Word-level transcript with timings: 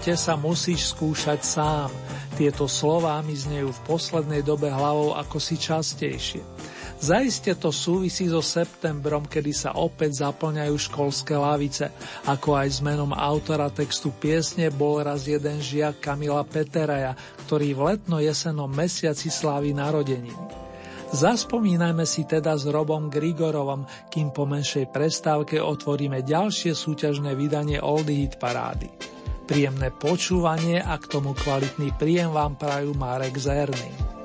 Živote 0.00 0.16
sa 0.16 0.32
musíš 0.32 0.96
skúšať 0.96 1.44
sám. 1.44 1.92
Tieto 2.32 2.64
slová 2.64 3.20
mi 3.20 3.36
znejú 3.36 3.68
v 3.68 3.84
poslednej 3.84 4.40
dobe 4.40 4.72
hlavou 4.72 5.12
ako 5.12 5.36
si 5.36 5.60
častejšie. 5.60 6.40
Zaiste 6.96 7.52
to 7.52 7.68
súvisí 7.68 8.24
so 8.24 8.40
septembrom, 8.40 9.28
kedy 9.28 9.52
sa 9.52 9.76
opäť 9.76 10.24
zaplňajú 10.24 10.72
školské 10.72 11.36
lavice, 11.36 11.92
ako 12.24 12.48
aj 12.56 12.68
s 12.72 12.80
menom 12.80 13.12
autora 13.12 13.68
textu 13.68 14.08
piesne 14.08 14.72
bol 14.72 15.04
raz 15.04 15.28
jeden 15.28 15.60
žiak 15.60 16.00
Kamila 16.00 16.48
Peteraja, 16.48 17.12
ktorý 17.44 17.76
v 17.76 17.80
letno-jesenom 17.92 18.72
mesiaci 18.72 19.28
slávi 19.28 19.76
narodeniny. 19.76 20.32
Zaspomínajme 21.12 22.08
si 22.08 22.24
teda 22.24 22.56
s 22.56 22.64
Robom 22.64 23.12
Grigorovom, 23.12 23.84
kým 24.08 24.32
po 24.32 24.48
menšej 24.48 24.88
prestávke 24.88 25.60
otvoríme 25.60 26.24
ďalšie 26.24 26.72
súťažné 26.72 27.36
vydanie 27.36 27.76
Oldie 27.84 28.24
Hit 28.24 28.40
Parády. 28.40 29.19
Príjemné 29.50 29.90
počúvanie 29.90 30.78
a 30.78 30.94
k 30.94 31.10
tomu 31.10 31.34
kvalitný 31.34 31.90
príjem 31.98 32.30
vám 32.30 32.54
prajú 32.54 32.94
Marek 32.94 33.34
Zerný. 33.34 34.19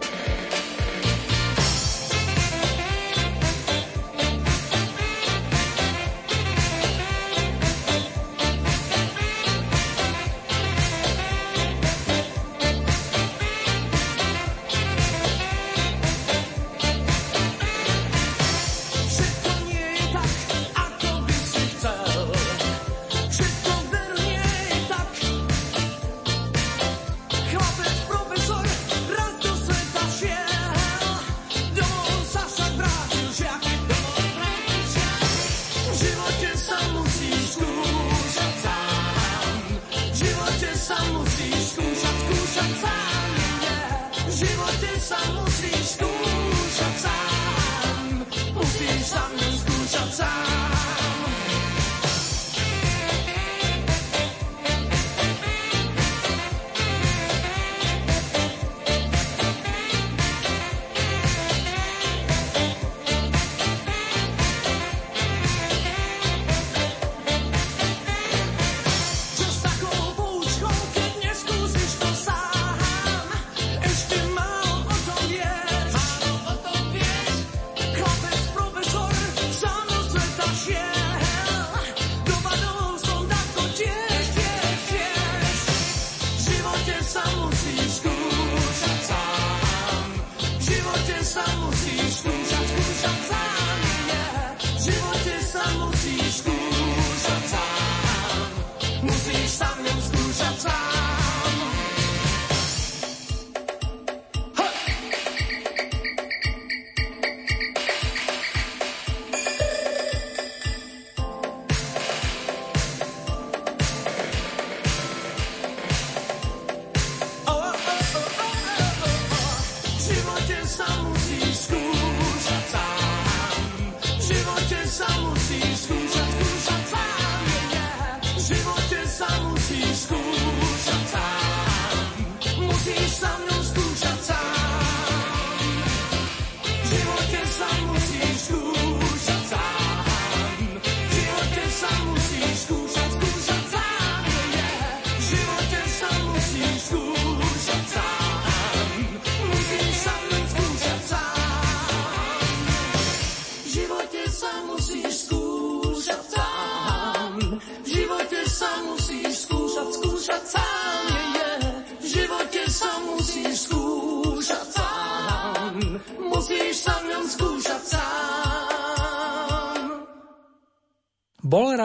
pensamos 91.25 91.75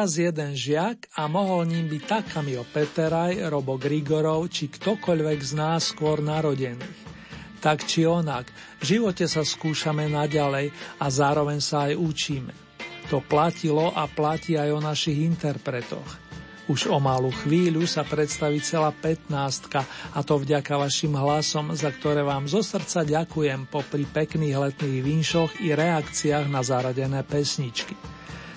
raz 0.00 0.16
jeden 0.16 0.56
žiak 0.56 1.12
a 1.12 1.28
mohol 1.28 1.68
ním 1.68 1.84
byť 1.84 2.02
tak 2.08 2.32
Kamil 2.32 2.64
Peteraj, 2.72 3.52
Robo 3.52 3.76
Grigorov 3.76 4.48
či 4.48 4.72
ktokoľvek 4.72 5.38
z 5.44 5.52
nás 5.60 5.92
skôr 5.92 6.24
narodených. 6.24 7.04
Tak 7.60 7.84
či 7.84 8.08
onak, 8.08 8.48
v 8.80 8.96
živote 8.96 9.28
sa 9.28 9.44
skúšame 9.44 10.08
naďalej 10.08 10.72
a 11.04 11.06
zároveň 11.12 11.60
sa 11.60 11.92
aj 11.92 12.00
učíme. 12.00 12.48
To 13.12 13.20
platilo 13.20 13.92
a 13.92 14.08
platí 14.08 14.56
aj 14.56 14.72
o 14.72 14.80
našich 14.80 15.20
interpretoch. 15.20 16.08
Už 16.72 16.88
o 16.88 16.96
malú 16.96 17.28
chvíľu 17.44 17.84
sa 17.84 18.00
predstaví 18.00 18.64
celá 18.64 18.96
15 18.96 19.36
a 20.16 20.20
to 20.24 20.40
vďaka 20.40 20.80
vašim 20.80 21.12
hlasom, 21.12 21.76
za 21.76 21.92
ktoré 21.92 22.24
vám 22.24 22.48
zo 22.48 22.64
srdca 22.64 23.04
ďakujem 23.04 23.68
popri 23.68 24.08
pekných 24.08 24.56
letných 24.64 25.04
vinšoch 25.04 25.60
i 25.60 25.76
reakciách 25.76 26.48
na 26.48 26.64
zaradené 26.64 27.20
pesničky. 27.20 27.92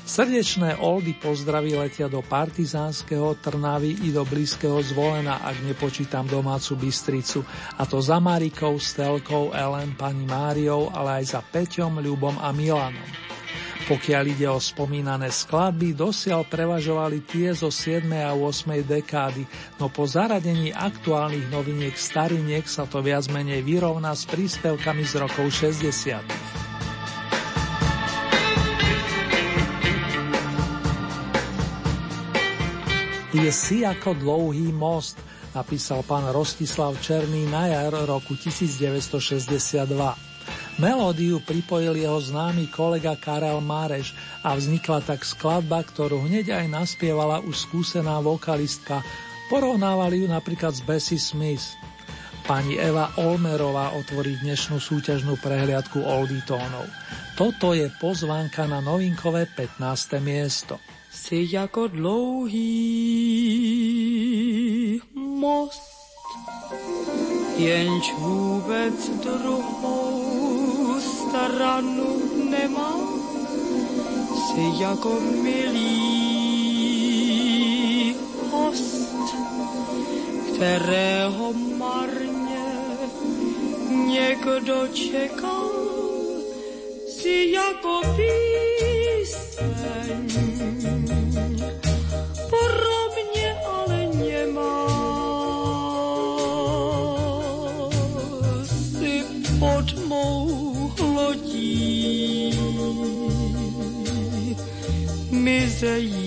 Srdečné 0.04 0.84
oldy 0.84 1.16
pozdraví 1.16 1.80
letia 1.80 2.12
do 2.12 2.20
Partizánskeho, 2.20 3.40
Trnavy 3.40 4.04
i 4.04 4.12
do 4.12 4.28
blízkeho 4.28 4.84
Zvolena, 4.84 5.40
ak 5.40 5.64
nepočítam 5.64 6.28
domácu 6.28 6.76
Bystricu, 6.76 7.40
a 7.80 7.88
to 7.88 8.04
za 8.04 8.20
Marikou, 8.20 8.76
Stelkou, 8.76 9.56
Ellen, 9.56 9.96
pani 9.96 10.28
Máriou, 10.28 10.92
ale 10.92 11.24
aj 11.24 11.40
za 11.40 11.42
Peťom, 11.42 12.04
Ľubom 12.04 12.36
a 12.36 12.52
Milanom. 12.52 13.08
Pokiaľ 13.84 14.24
ide 14.28 14.48
o 14.52 14.60
spomínané 14.60 15.32
skladby, 15.32 15.96
dosiaľ 15.96 16.52
prevažovali 16.52 17.24
tie 17.24 17.56
zo 17.56 17.72
7. 17.72 18.04
a 18.28 18.36
8. 18.36 18.84
dekády, 18.84 19.48
no 19.80 19.88
po 19.88 20.04
zaradení 20.04 20.76
aktuálnych 20.76 21.48
noviniek 21.48 21.96
stariniek 21.96 22.68
sa 22.68 22.84
to 22.88 23.00
viac 23.00 23.28
menej 23.32 23.64
vyrovná 23.64 24.12
s 24.12 24.28
príspevkami 24.28 25.04
z 25.08 25.14
rokov 25.24 25.48
60. 25.52 26.73
Je 33.34 33.50
si 33.50 33.82
ako 33.82 34.14
dlouhý 34.14 34.70
most, 34.70 35.18
napísal 35.58 36.06
pán 36.06 36.30
Rostislav 36.30 36.94
Černý 37.02 37.50
na 37.50 37.66
jar 37.66 37.90
roku 38.06 38.38
1962. 38.38 39.90
Melódiu 40.78 41.42
pripojil 41.42 41.98
jeho 41.98 42.22
známy 42.22 42.70
kolega 42.70 43.18
Karel 43.18 43.58
Máreš 43.58 44.14
a 44.46 44.54
vznikla 44.54 45.02
tak 45.02 45.26
skladba, 45.26 45.82
ktorú 45.82 46.30
hneď 46.30 46.62
aj 46.62 46.66
naspievala 46.70 47.42
už 47.42 47.66
skúsená 47.66 48.22
vokalistka. 48.22 49.02
Porovnávali 49.50 50.22
ju 50.22 50.28
napríklad 50.30 50.78
s 50.78 50.86
Bessie 50.86 51.18
Smith. 51.18 51.74
Pani 52.44 52.76
Eva 52.76 53.16
Olmerová 53.24 53.96
otvorí 53.96 54.36
dnešnú 54.44 54.80
súťažnú 54.80 55.40
prehliadku 55.40 56.04
Oldie 56.04 56.44
tónov. 56.44 56.86
Toto 57.40 57.72
je 57.72 57.88
pozvánka 57.98 58.68
na 58.68 58.84
novinkové 58.84 59.48
15. 59.48 60.20
miesto 60.20 60.76
si 61.14 61.48
jako 61.52 61.88
dlouhý 61.88 62.62
most, 65.16 65.82
jenž 67.58 68.14
vůbec 68.18 69.10
druhou 69.10 71.00
stranu 71.02 72.22
nemá, 72.50 72.94
si 74.48 74.84
jako 74.84 75.20
milý 75.44 76.04
host, 78.52 79.03
kterého 80.64 81.54
marně 81.54 82.66
někdo 84.08 84.88
čeká, 84.88 85.60
si 87.08 87.52
jako 87.52 88.02
píseň. 88.16 89.44
Mizející 105.32 106.23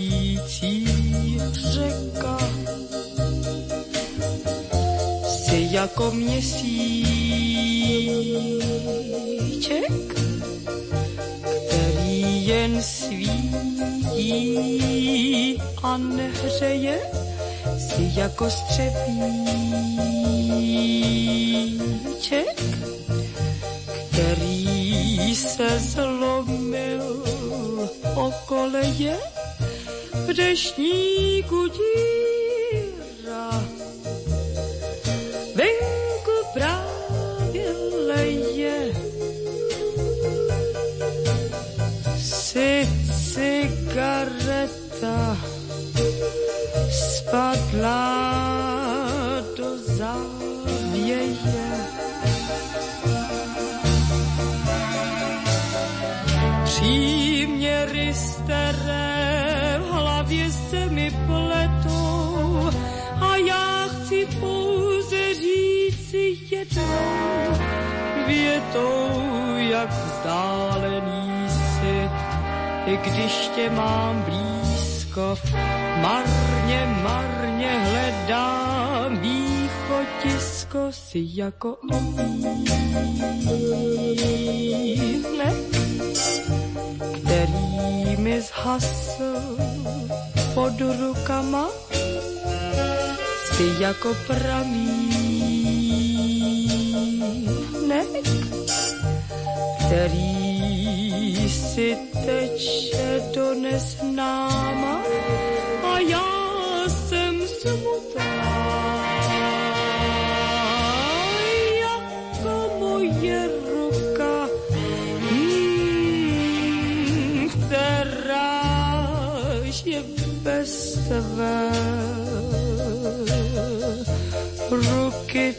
jako 5.87 6.11
měsíček, 6.11 7.13
který 11.69 12.47
jen 12.47 12.83
svítí 12.83 14.33
a 15.83 15.97
nehřeje, 15.97 17.01
jsi 17.79 18.11
jako 18.21 18.51
střepíček, 18.51 18.97
který 24.11 25.35
se 25.35 25.79
zlomil 25.79 27.25
o 28.15 28.33
koleje 28.47 29.19
v 30.13 30.33
deštníku 30.33 31.67
díra. 31.67 32.36
Spadla 46.91 48.27
do 49.57 49.79
závěje. 49.79 51.27
Příměry 56.65 58.15
staré 58.15 59.81
v 59.81 59.91
hlavě 59.91 60.51
se 60.53 60.87
mi 60.89 61.11
pletou 61.11 62.71
a 63.21 63.37
já 63.37 63.89
chci 63.89 64.27
pouze 64.41 65.35
říci 65.35 66.37
jednou 66.51 67.57
větou, 68.27 69.23
jak 69.57 69.91
vzdálený 69.91 71.49
si, 71.49 72.11
i 72.87 72.97
když 72.97 73.51
tě 73.55 73.71
mám 73.71 74.23
blízko, 75.17 75.37
marně, 76.03 76.87
marně 77.03 77.71
hledám 77.79 79.19
východisko 79.19 80.79
si 80.91 81.19
jako 81.33 81.77
ohýnek 81.93 82.37
který 87.15 88.17
mi 88.17 88.41
zhasl 88.41 89.57
pod 90.55 90.73
rukama, 90.81 91.69
si 93.57 93.83
jako 93.83 94.17
pramínek, 94.27 94.87
který 99.87 100.56
si 101.49 101.97
teče 102.25 103.23
do 103.35 103.55
neznáma 103.55 105.03
a 105.83 105.99
já 105.99 106.89
jsem 106.89 107.49
smutná. 107.49 108.37
bez 120.47 120.99
tvé 121.09 121.71
ruky 124.71 125.55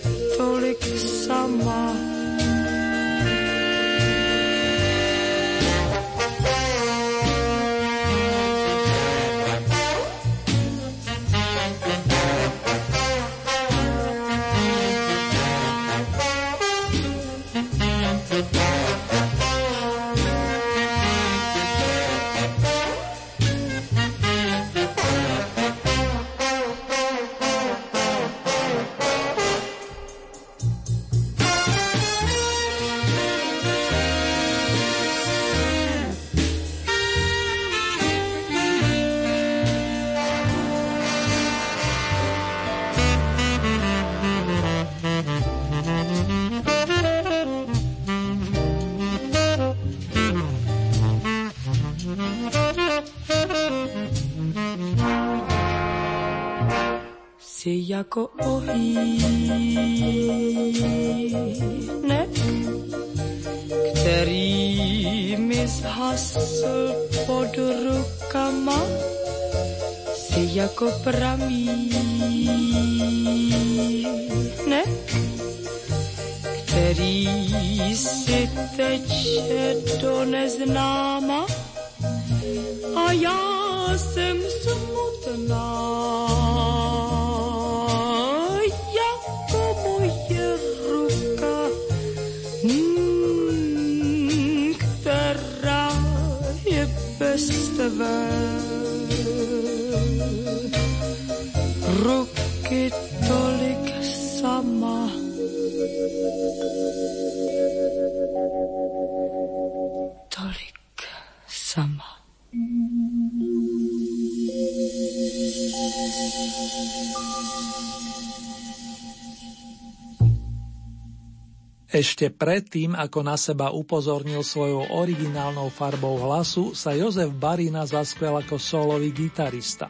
jako 58.18 58.30
ohýnek, 58.52 58.80
který 63.96 65.38
mi 65.38 65.68
zhasl 65.68 66.96
pod 67.26 67.58
rukama, 67.58 68.82
si 70.16 70.50
jako 70.58 70.92
pramínek, 71.04 71.47
Ešte 121.98 122.30
predtým, 122.30 122.94
ako 122.94 123.26
na 123.26 123.34
seba 123.34 123.74
upozornil 123.74 124.46
svojou 124.46 124.94
originálnou 125.02 125.74
farbou 125.74 126.22
hlasu, 126.22 126.78
sa 126.78 126.94
Jozef 126.94 127.34
Barina 127.34 127.90
zaskvel 127.90 128.38
ako 128.38 128.62
solový 128.62 129.10
gitarista. 129.10 129.90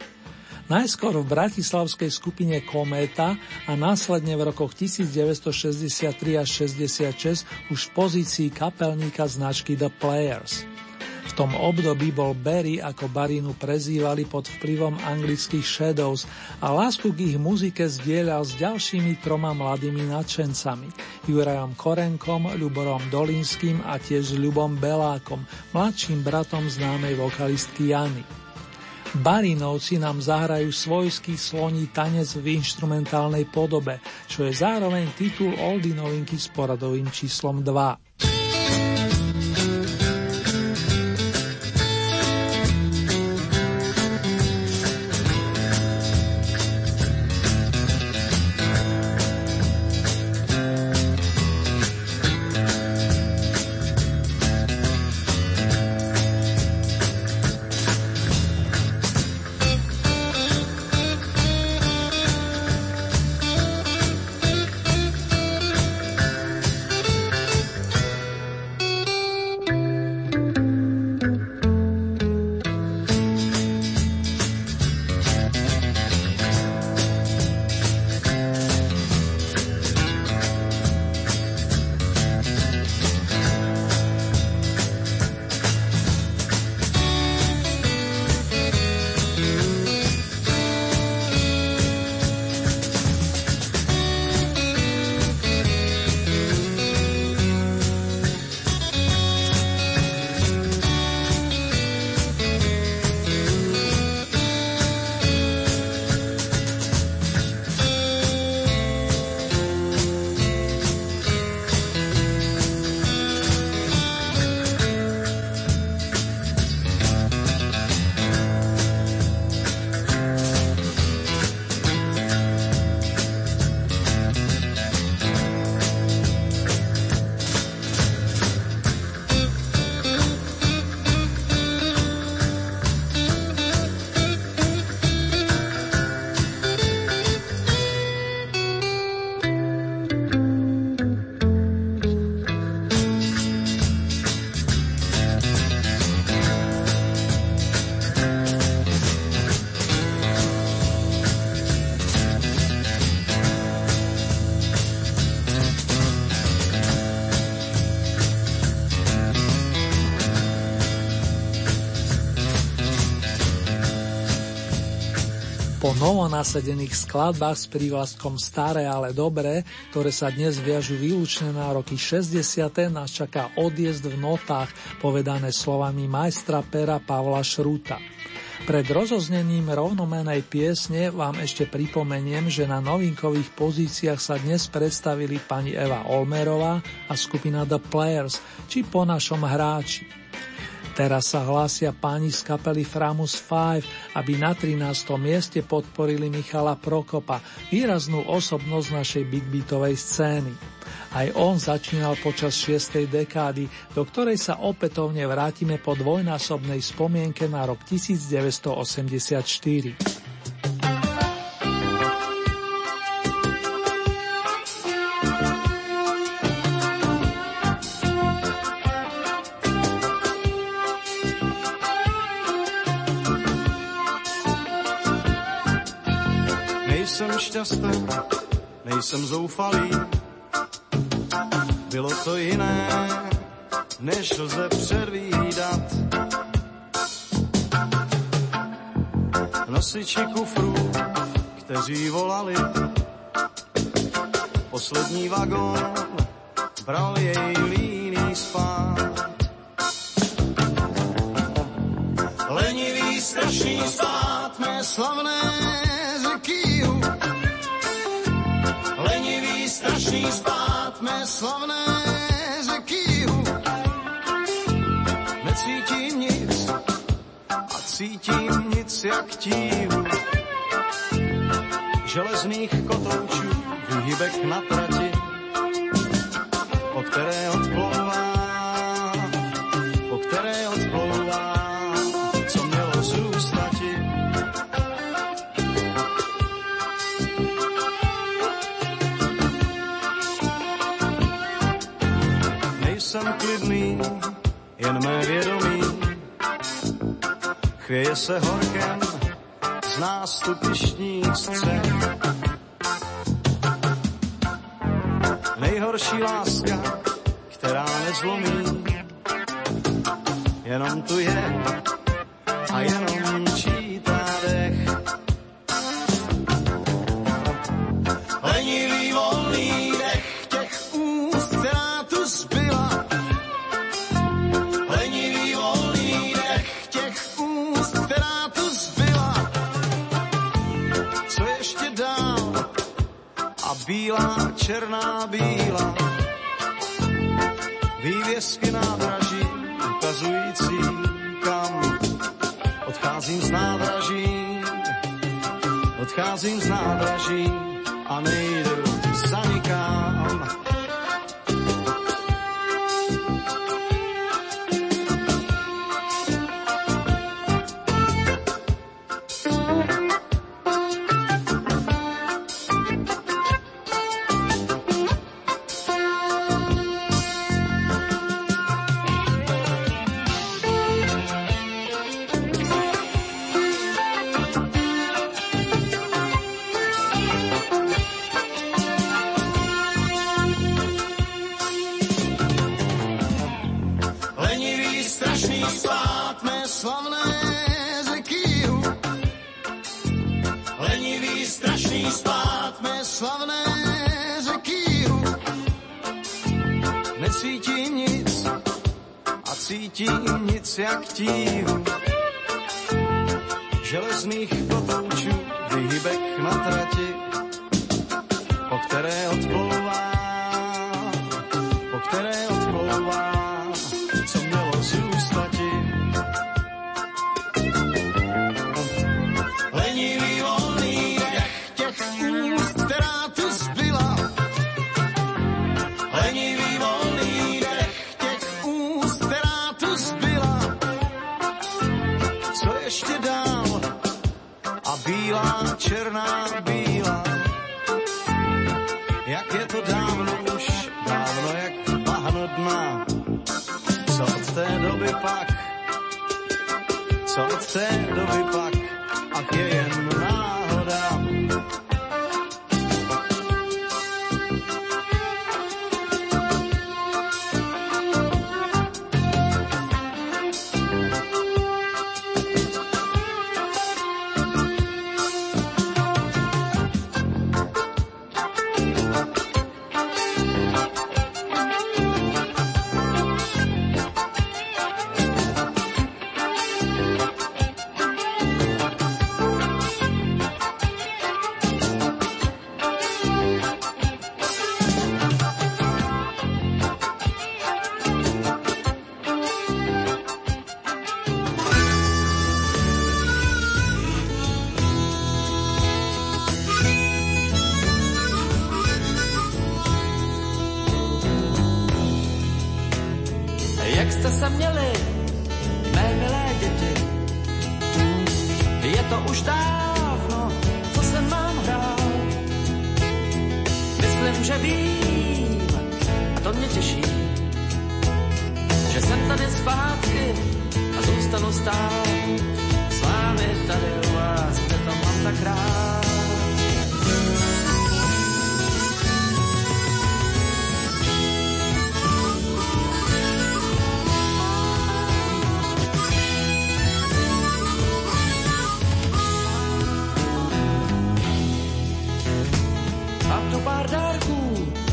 Najskôr 0.71 1.19
v 1.19 1.27
bratislavskej 1.27 2.07
skupine 2.07 2.63
Kométa 2.63 3.35
a 3.67 3.75
následne 3.75 4.39
v 4.39 4.55
rokoch 4.55 4.71
1963 4.79 6.39
až 6.39 6.47
66 6.63 7.75
už 7.75 7.79
v 7.79 7.91
pozícii 7.91 8.55
kapelníka 8.55 9.27
značky 9.27 9.75
The 9.75 9.91
Players. 9.91 10.76
Tom 11.37 11.53
období 11.53 12.09
bol 12.09 12.33
Barry, 12.33 12.81
ako 12.81 13.13
Barinu 13.13 13.53
prezývali 13.53 14.25
pod 14.25 14.49
vplyvom 14.57 14.97
anglických 15.05 15.61
Shadows 15.61 16.25
a 16.65 16.73
lásku 16.73 17.13
k 17.13 17.29
ich 17.29 17.37
muzike 17.37 17.85
zdieľal 17.85 18.41
s 18.41 18.57
ďalšími 18.57 19.21
troma 19.21 19.53
mladými 19.53 20.09
nadšencami 20.17 20.89
Jurajom 21.29 21.77
Korenkom, 21.77 22.49
Ľuborom 22.57 23.13
Dolinským 23.13 23.85
a 23.85 24.01
tiež 24.01 24.33
Ľubom 24.33 24.81
Belákom, 24.81 25.45
mladším 25.77 26.25
bratom 26.25 26.65
známej 26.65 27.21
vokalistky 27.21 27.93
Jany. 27.93 28.25
Barinovci 29.21 30.01
nám 30.01 30.17
zahrajú 30.17 30.73
svojský 30.73 31.37
sloní 31.37 31.93
tanec 31.93 32.33
v 32.33 32.57
instrumentálnej 32.57 33.45
podobe, 33.45 34.01
čo 34.25 34.49
je 34.49 34.57
zároveň 34.57 35.13
titul 35.13 35.53
oldy 35.53 35.93
novinky 35.93 36.41
s 36.41 36.49
poradovým 36.49 37.13
číslom 37.13 37.61
2. 37.61 38.06
novonasedených 166.17 166.97
skladbách 166.97 167.53
s 167.53 167.69
prívlastkom 167.69 168.41
staré, 168.41 168.89
ale 168.89 169.13
dobré, 169.13 169.61
ktoré 169.93 170.09
sa 170.09 170.33
dnes 170.33 170.57
viažu 170.57 170.97
výlučne 170.97 171.53
na 171.53 171.69
roky 171.69 171.93
60. 171.93 172.41
nás 172.89 173.13
čaká 173.13 173.53
odjezd 173.53 174.09
v 174.09 174.17
notách, 174.17 174.73
povedané 174.97 175.53
slovami 175.53 176.09
majstra 176.09 176.65
pera 176.65 176.97
Pavla 176.97 177.45
Šrúta. 177.45 178.01
Pred 178.65 178.89
rozoznením 178.89 179.69
rovnomenej 179.69 180.41
piesne 180.41 181.13
vám 181.13 181.37
ešte 181.37 181.69
pripomeniem, 181.69 182.49
že 182.49 182.65
na 182.65 182.81
novinkových 182.81 183.53
pozíciách 183.53 184.17
sa 184.17 184.41
dnes 184.41 184.65
predstavili 184.73 185.37
pani 185.37 185.77
Eva 185.77 186.01
Olmerová 186.09 186.81
a 186.81 187.13
skupina 187.13 187.61
The 187.61 187.77
Players, 187.77 188.41
či 188.65 188.81
po 188.81 189.05
našom 189.05 189.45
hráči. 189.45 190.16
Teraz 190.97 191.29
sa 191.29 191.45
hlásia 191.45 191.93
páni 191.93 192.33
z 192.33 192.41
kapely 192.41 192.81
Framus 192.81 193.37
5, 193.37 194.17
aby 194.17 194.33
na 194.33 194.57
13. 194.57 194.81
mieste 195.21 195.61
podporili 195.61 196.25
Michala 196.25 196.73
Prokopa, 196.73 197.37
výraznú 197.69 198.25
osobnosť 198.25 198.97
našej 198.97 199.23
big 199.29 199.45
beatovej 199.45 199.93
scény. 199.93 200.49
Aj 201.13 201.29
on 201.37 201.61
začínal 201.61 202.17
počas 202.17 202.57
6. 202.65 203.13
dekády, 203.13 203.69
do 203.93 204.01
ktorej 204.09 204.41
sa 204.41 204.57
opätovne 204.57 205.21
vrátime 205.29 205.77
po 205.77 205.93
dvojnásobnej 205.93 206.81
spomienke 206.81 207.45
na 207.45 207.69
rok 207.69 207.77
1984. 207.85 210.16
šťasten, 227.67 228.07
nejsem 228.85 229.25
zoufalý. 229.25 229.91
Bylo 231.91 232.09
to 232.23 232.37
jiné, 232.37 232.87
než 233.99 234.37
lze 234.37 234.69
předvídat. 234.69 235.81
Nosiči 239.67 240.19
kufrů, 240.33 240.75
kteří 241.59 242.09
volali, 242.09 242.55
poslední 244.69 245.29
vagón 245.29 245.93
bral 246.85 247.19
jej 247.19 247.55
líný 247.69 248.35
spát. 248.35 248.97
Lenivý 252.49 253.21
strašný 253.21 253.81
spát, 253.87 254.59
mé 254.59 254.83
slavné 254.83 255.41
strašný 256.47 256.96
spát 260.31 261.01
mé 261.01 261.25
slavné 261.25 261.85
řeky 262.61 263.25
Necítím 265.43 266.19
nic 266.19 266.69
a 267.49 267.79
cítím 267.85 268.69
nic 268.75 269.03
jak 269.03 269.25
tíhu. 269.35 270.03
Železných 272.05 272.71
kotoučů, 272.87 273.49
výhybek 273.89 274.43
na 274.43 274.61
trati, 274.69 274.96
chvěje 297.87 298.15
se 298.15 298.39
horkem 298.39 298.99
z 299.87 299.99
nástupišních 299.99 301.35
střech. 301.35 301.93
Nejhorší 305.59 306.23
láska, 306.23 306.99
která 307.47 307.85
nezlomí, 308.05 308.83
jenom 310.63 311.01
tu 311.01 311.19
je 311.19 311.63
a 312.73 312.79
jenom 312.79 313.26
černá, 334.67 335.27
bílá, 335.27 335.95
vývězky 338.03 338.71
nádraží, 338.71 339.43
ukazující 339.95 340.79
kam. 341.43 341.99
Odcházím 342.85 343.41
z 343.41 343.51
nádraží, 343.51 344.61
odcházím 346.01 346.59
z 346.59 346.67
nádraží 346.69 347.51
a 348.05 348.21
nejde 348.21 348.76
aktiv 400.97 402.06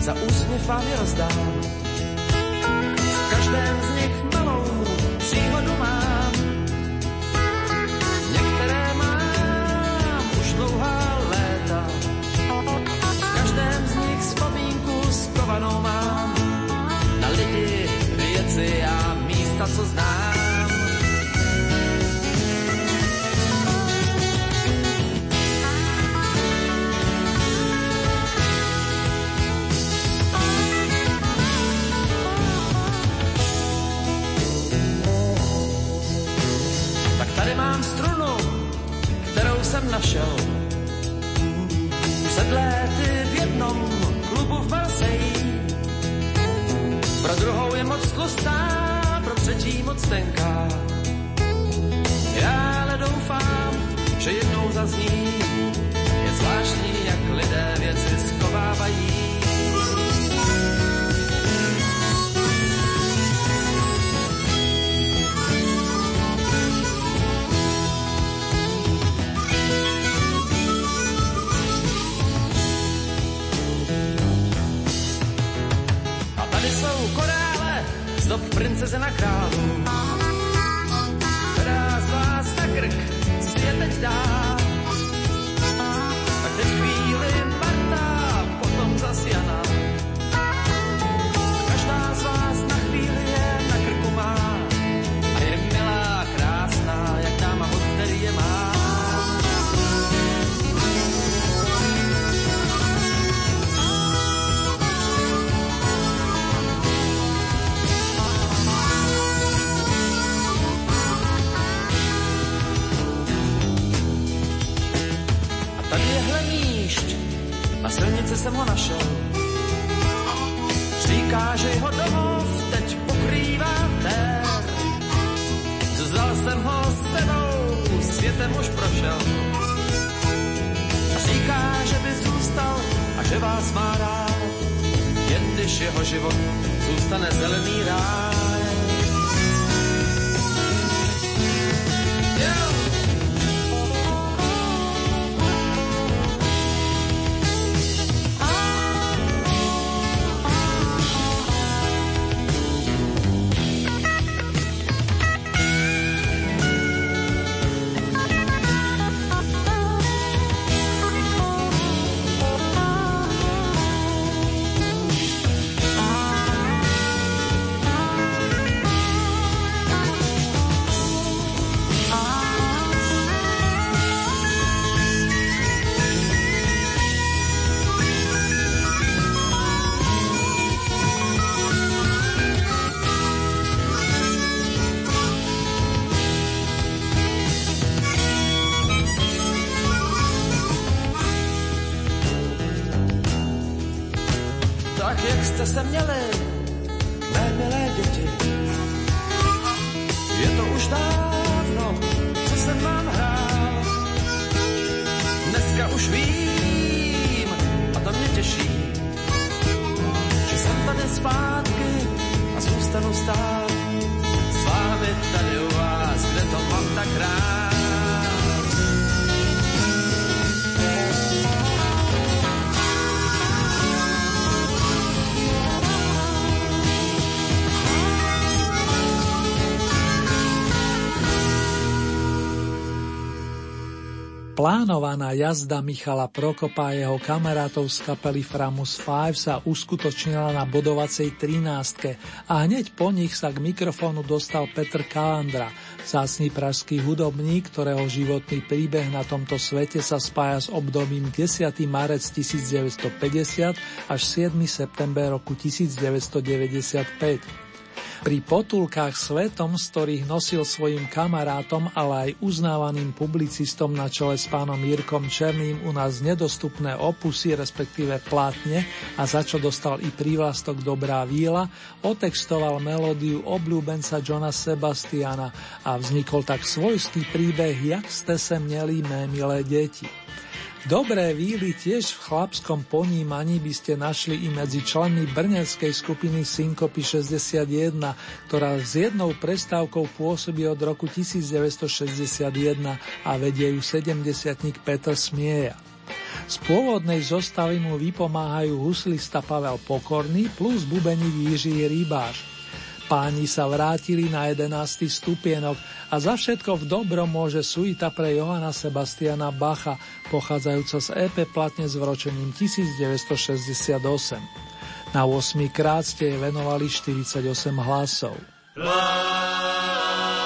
za 0.04 0.14
úsměv 0.14 0.66
vám 0.66 0.82
je 0.90 0.96
rozdám. 0.96 1.60
V 2.94 3.30
každém 3.30 3.80
z 3.82 3.94
nich 3.94 4.24
malou 4.34 4.64
příhodu 5.18 5.72
mám. 5.78 6.32
Některé 8.32 8.94
mám 8.94 10.24
už 10.40 10.52
dlouhá 10.52 11.18
léta. 11.30 11.86
V 13.16 13.34
každém 13.34 13.86
z 13.86 13.94
nich 13.94 14.20
vzpomínku 14.20 15.12
skovanou 15.12 15.80
mám. 15.80 16.34
Na 17.20 17.28
lidi, 17.28 17.88
věci 18.16 18.84
a 18.84 19.14
místa, 19.14 19.66
co 19.76 19.84
znám. 19.84 20.43
našel. 39.94 40.36
Před 42.28 42.52
léty 42.52 43.10
v 43.30 43.34
jednom 43.40 43.90
klubu 44.28 44.56
v 44.58 44.70
Marseji. 44.70 45.32
Pro 47.22 47.34
druhou 47.34 47.74
je 47.74 47.84
moc 47.84 48.12
tlustá, 48.12 48.58
pro 49.24 49.34
třetí 49.34 49.82
moc 49.82 50.08
tenká. 50.08 50.68
Já 52.34 52.82
ale 52.82 52.98
doufám, 52.98 53.74
že 54.18 54.30
jednou 54.30 54.70
zazní. 54.72 55.34
Je 56.24 56.32
zvláštní, 56.38 56.92
jak 57.06 57.36
lidé 57.36 57.74
věci 57.78 58.18
schovávají. 58.18 59.23
Na 78.98 79.10
králu. 79.10 79.84
Která 81.52 82.00
z 82.00 82.10
vás 82.10 82.56
na 82.56 82.66
krk 82.66 82.94
si 83.40 83.60
je 83.66 83.72
teď 83.72 84.00
dá. 84.00 84.33
Plánovaná 234.84 235.32
jazda 235.32 235.80
Michala 235.80 236.28
Prokopa 236.28 236.92
a 236.92 236.92
jeho 236.92 237.16
kamarátov 237.16 237.88
z 237.88 238.04
kapely 238.04 238.44
Framus 238.44 239.00
5 239.00 239.32
sa 239.32 239.56
uskutočnila 239.64 240.52
na 240.52 240.68
bodovacej 240.68 241.40
13 241.40 242.52
a 242.52 242.68
hneď 242.68 242.92
po 242.92 243.08
nich 243.08 243.32
sa 243.32 243.48
k 243.48 243.64
mikrofónu 243.64 244.20
dostal 244.20 244.68
Petr 244.68 245.08
Kalandra, 245.08 245.72
zácný 246.04 246.52
pražský 246.52 247.00
hudobník, 247.00 247.72
ktorého 247.72 248.04
životný 248.04 248.60
príbeh 248.60 249.08
na 249.08 249.24
tomto 249.24 249.56
svete 249.56 250.04
sa 250.04 250.20
spája 250.20 250.60
s 250.60 250.68
obdobím 250.68 251.32
10. 251.32 251.64
marec 251.88 252.20
1950 252.20 254.12
až 254.12 254.20
7. 254.20 254.52
september 254.68 255.32
roku 255.32 255.56
1995. 255.56 257.63
Pri 258.24 258.40
potulkách 258.40 259.12
svetom, 259.20 259.76
z 259.76 259.84
ktorých 259.92 260.24
nosil 260.24 260.64
svojim 260.64 261.04
kamarátom, 261.12 261.92
ale 261.92 262.32
aj 262.32 262.40
uznávaným 262.40 263.12
publicistom 263.12 263.92
na 263.92 264.08
čele 264.08 264.40
s 264.40 264.48
pánom 264.48 264.80
Jirkom 264.80 265.28
Černým 265.28 265.84
u 265.84 265.92
nás 265.92 266.24
nedostupné 266.24 266.96
opusy, 266.96 267.52
respektíve 267.52 268.16
plátne, 268.24 268.88
a 269.20 269.28
za 269.28 269.44
čo 269.44 269.60
dostal 269.60 270.00
i 270.00 270.08
prívlastok 270.08 270.80
Dobrá 270.80 271.20
víla, 271.28 271.68
otextoval 272.00 272.80
melódiu 272.80 273.44
obľúbenca 273.44 274.24
Johna 274.24 274.56
Sebastiana 274.56 275.52
a 275.84 275.92
vznikol 276.00 276.48
tak 276.48 276.64
svojský 276.64 277.28
príbeh 277.28 277.76
Jak 277.76 278.08
ste 278.08 278.40
se 278.40 278.56
měli 278.56 279.04
mé 279.04 279.28
milé 279.28 279.60
deti. 279.60 280.08
Dobré 280.84 281.32
víly 281.32 281.72
tiež 281.72 282.12
v 282.12 282.28
chlapskom 282.28 282.84
ponímaní 282.84 283.56
by 283.56 283.72
ste 283.72 283.96
našli 283.96 284.44
i 284.44 284.52
medzi 284.52 284.84
členmi 284.84 285.24
brneckej 285.32 285.88
skupiny 285.88 286.44
Synkopy 286.44 287.00
61, 287.00 287.96
ktorá 288.52 288.76
s 288.76 288.92
jednou 288.92 289.32
prestávkou 289.32 290.04
pôsobí 290.12 290.68
od 290.68 290.76
roku 290.76 291.08
1961 291.08 293.00
a 293.00 293.30
vedie 293.40 293.72
ju 293.72 293.80
70 293.80 294.84
Petr 294.84 295.16
Smieja. 295.16 295.72
Z 296.44 296.60
pôvodnej 296.68 297.24
zostavy 297.24 297.80
mu 297.80 297.96
vypomáhajú 297.96 298.76
huslista 298.76 299.40
Pavel 299.40 299.80
Pokorný 299.88 300.52
plus 300.52 300.84
bubeník 300.84 301.48
Jiří 301.48 301.88
Rybáš. 301.88 302.53
Páni 303.04 303.44
sa 303.44 303.68
vrátili 303.68 304.32
na 304.32 304.48
11. 304.48 304.72
stupienok 305.06 305.76
a 306.08 306.16
za 306.16 306.40
všetko 306.40 306.80
v 306.80 306.84
dobrom 306.88 307.28
môže 307.28 307.60
suita 307.60 308.08
pre 308.08 308.32
Johana 308.32 308.72
Sebastiana 308.72 309.52
Bacha, 309.52 310.00
pochádzajúca 310.32 310.98
z 311.04 311.08
EP 311.28 311.36
platne 311.52 311.84
s 311.84 312.00
vročením 312.00 312.56
1968. 312.56 314.00
Na 315.12 315.28
8 315.28 315.68
krát 315.68 316.08
ste 316.08 316.32
jej 316.32 316.38
venovali 316.40 316.88
48 316.88 317.44
hlasov. 317.76 318.34
La 318.74 320.43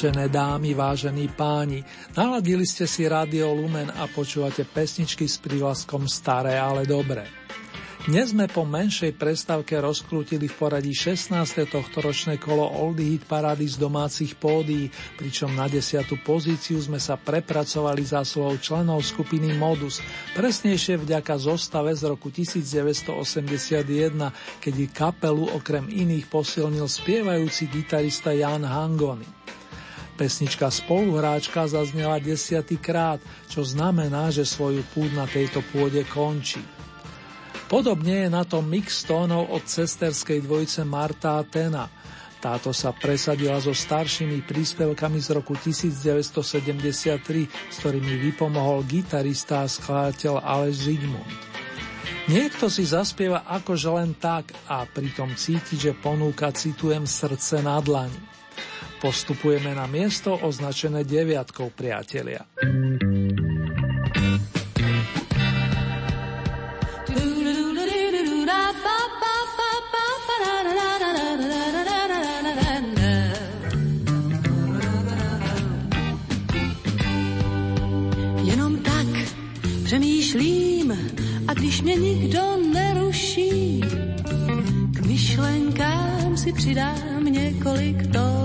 Vážené 0.00 0.32
dámy, 0.32 0.72
vážení 0.72 1.28
páni, 1.28 1.84
naladili 2.16 2.64
ste 2.64 2.88
si 2.88 3.04
Radio 3.04 3.52
Lumen 3.52 3.92
a 3.92 4.08
počúvate 4.08 4.64
pesničky 4.64 5.28
s 5.28 5.36
prívlaskom 5.36 6.08
Staré, 6.08 6.56
ale 6.56 6.88
dobré. 6.88 7.28
Dnes 8.08 8.32
sme 8.32 8.48
po 8.48 8.64
menšej 8.64 9.12
prestávke 9.20 9.76
rozkrútili 9.76 10.48
v 10.48 10.56
poradí 10.56 10.96
16. 10.96 11.36
tohtoročné 11.68 12.40
kolo 12.40 12.64
Oldie 12.80 13.12
Hit 13.12 13.28
Parady 13.28 13.68
z 13.68 13.76
domácich 13.76 14.40
pódií, 14.40 14.88
pričom 15.20 15.52
na 15.52 15.68
10. 15.68 16.08
pozíciu 16.24 16.80
sme 16.80 16.96
sa 16.96 17.20
prepracovali 17.20 18.00
svojou 18.00 18.56
členov 18.56 19.04
skupiny 19.04 19.52
Modus, 19.52 20.00
presnejšie 20.32 20.96
vďaka 20.96 21.36
zostave 21.36 21.92
z 21.92 22.08
roku 22.08 22.32
1981, 22.32 24.16
keď 24.64 24.74
kapelu 24.96 25.44
okrem 25.52 25.92
iných 25.92 26.24
posilnil 26.32 26.88
spievajúci 26.88 27.68
gitarista 27.68 28.32
Jan 28.32 28.64
Hangony. 28.64 29.59
Pesnička 30.20 30.68
spoluhráčka 30.68 31.64
zaznela 31.64 32.20
desiatýkrát, 32.20 33.24
čo 33.48 33.64
znamená, 33.64 34.28
že 34.28 34.44
svoju 34.44 34.84
púd 34.92 35.08
na 35.16 35.24
tejto 35.24 35.64
pôde 35.72 36.04
končí. 36.12 36.60
Podobne 37.72 38.28
je 38.28 38.28
na 38.28 38.44
tom 38.44 38.68
mix 38.68 39.00
tónov 39.08 39.48
od 39.48 39.64
cesterskej 39.64 40.44
dvojice 40.44 40.84
Marta 40.84 41.40
a 41.40 41.42
Tena. 41.48 41.88
Táto 42.36 42.68
sa 42.76 42.92
presadila 42.92 43.56
so 43.64 43.72
staršími 43.72 44.44
príspevkami 44.44 45.16
z 45.24 45.40
roku 45.40 45.56
1973, 45.56 47.48
s 47.48 47.76
ktorými 47.80 48.20
vypomohol 48.28 48.84
gitarista 48.84 49.64
a 49.64 49.72
skladateľ 49.72 50.44
Aleš 50.44 50.84
Zigmund. 50.84 51.32
Niekto 52.28 52.68
si 52.68 52.84
zaspieva 52.84 53.48
akože 53.48 53.88
len 53.88 54.12
tak 54.20 54.52
a 54.68 54.84
pritom 54.84 55.32
cíti, 55.32 55.80
že 55.80 55.96
ponúka, 55.96 56.52
citujem, 56.52 57.08
srdce 57.08 57.64
na 57.64 57.80
dlani. 57.80 58.29
Postupujeme 59.00 59.72
na 59.72 59.88
miesto 59.88 60.36
označené 60.36 61.08
deviatkou 61.08 61.72
priatelia. 61.72 62.44
Jenom 78.44 78.76
tak 78.84 79.08
přemýšlím 79.84 80.92
a 81.48 81.54
když 81.54 81.82
mě 81.82 81.94
nikdo 81.96 82.42
neruší, 82.72 83.80
k 84.92 84.98
myšlenkám 85.06 86.36
si 86.36 86.52
přidám 86.52 87.24
několik 87.24 88.12
tónů. 88.12 88.39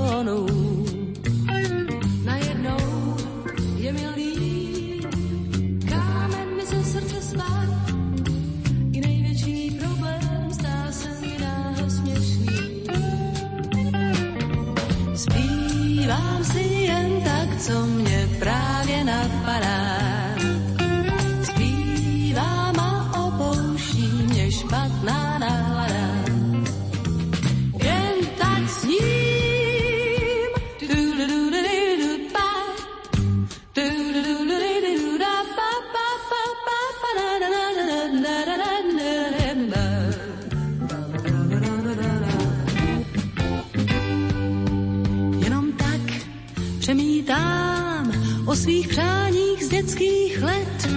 Svých 48.65 48.87
přáních 48.87 49.63
z 49.63 49.69
dětských 49.69 50.41
let, 50.41 50.87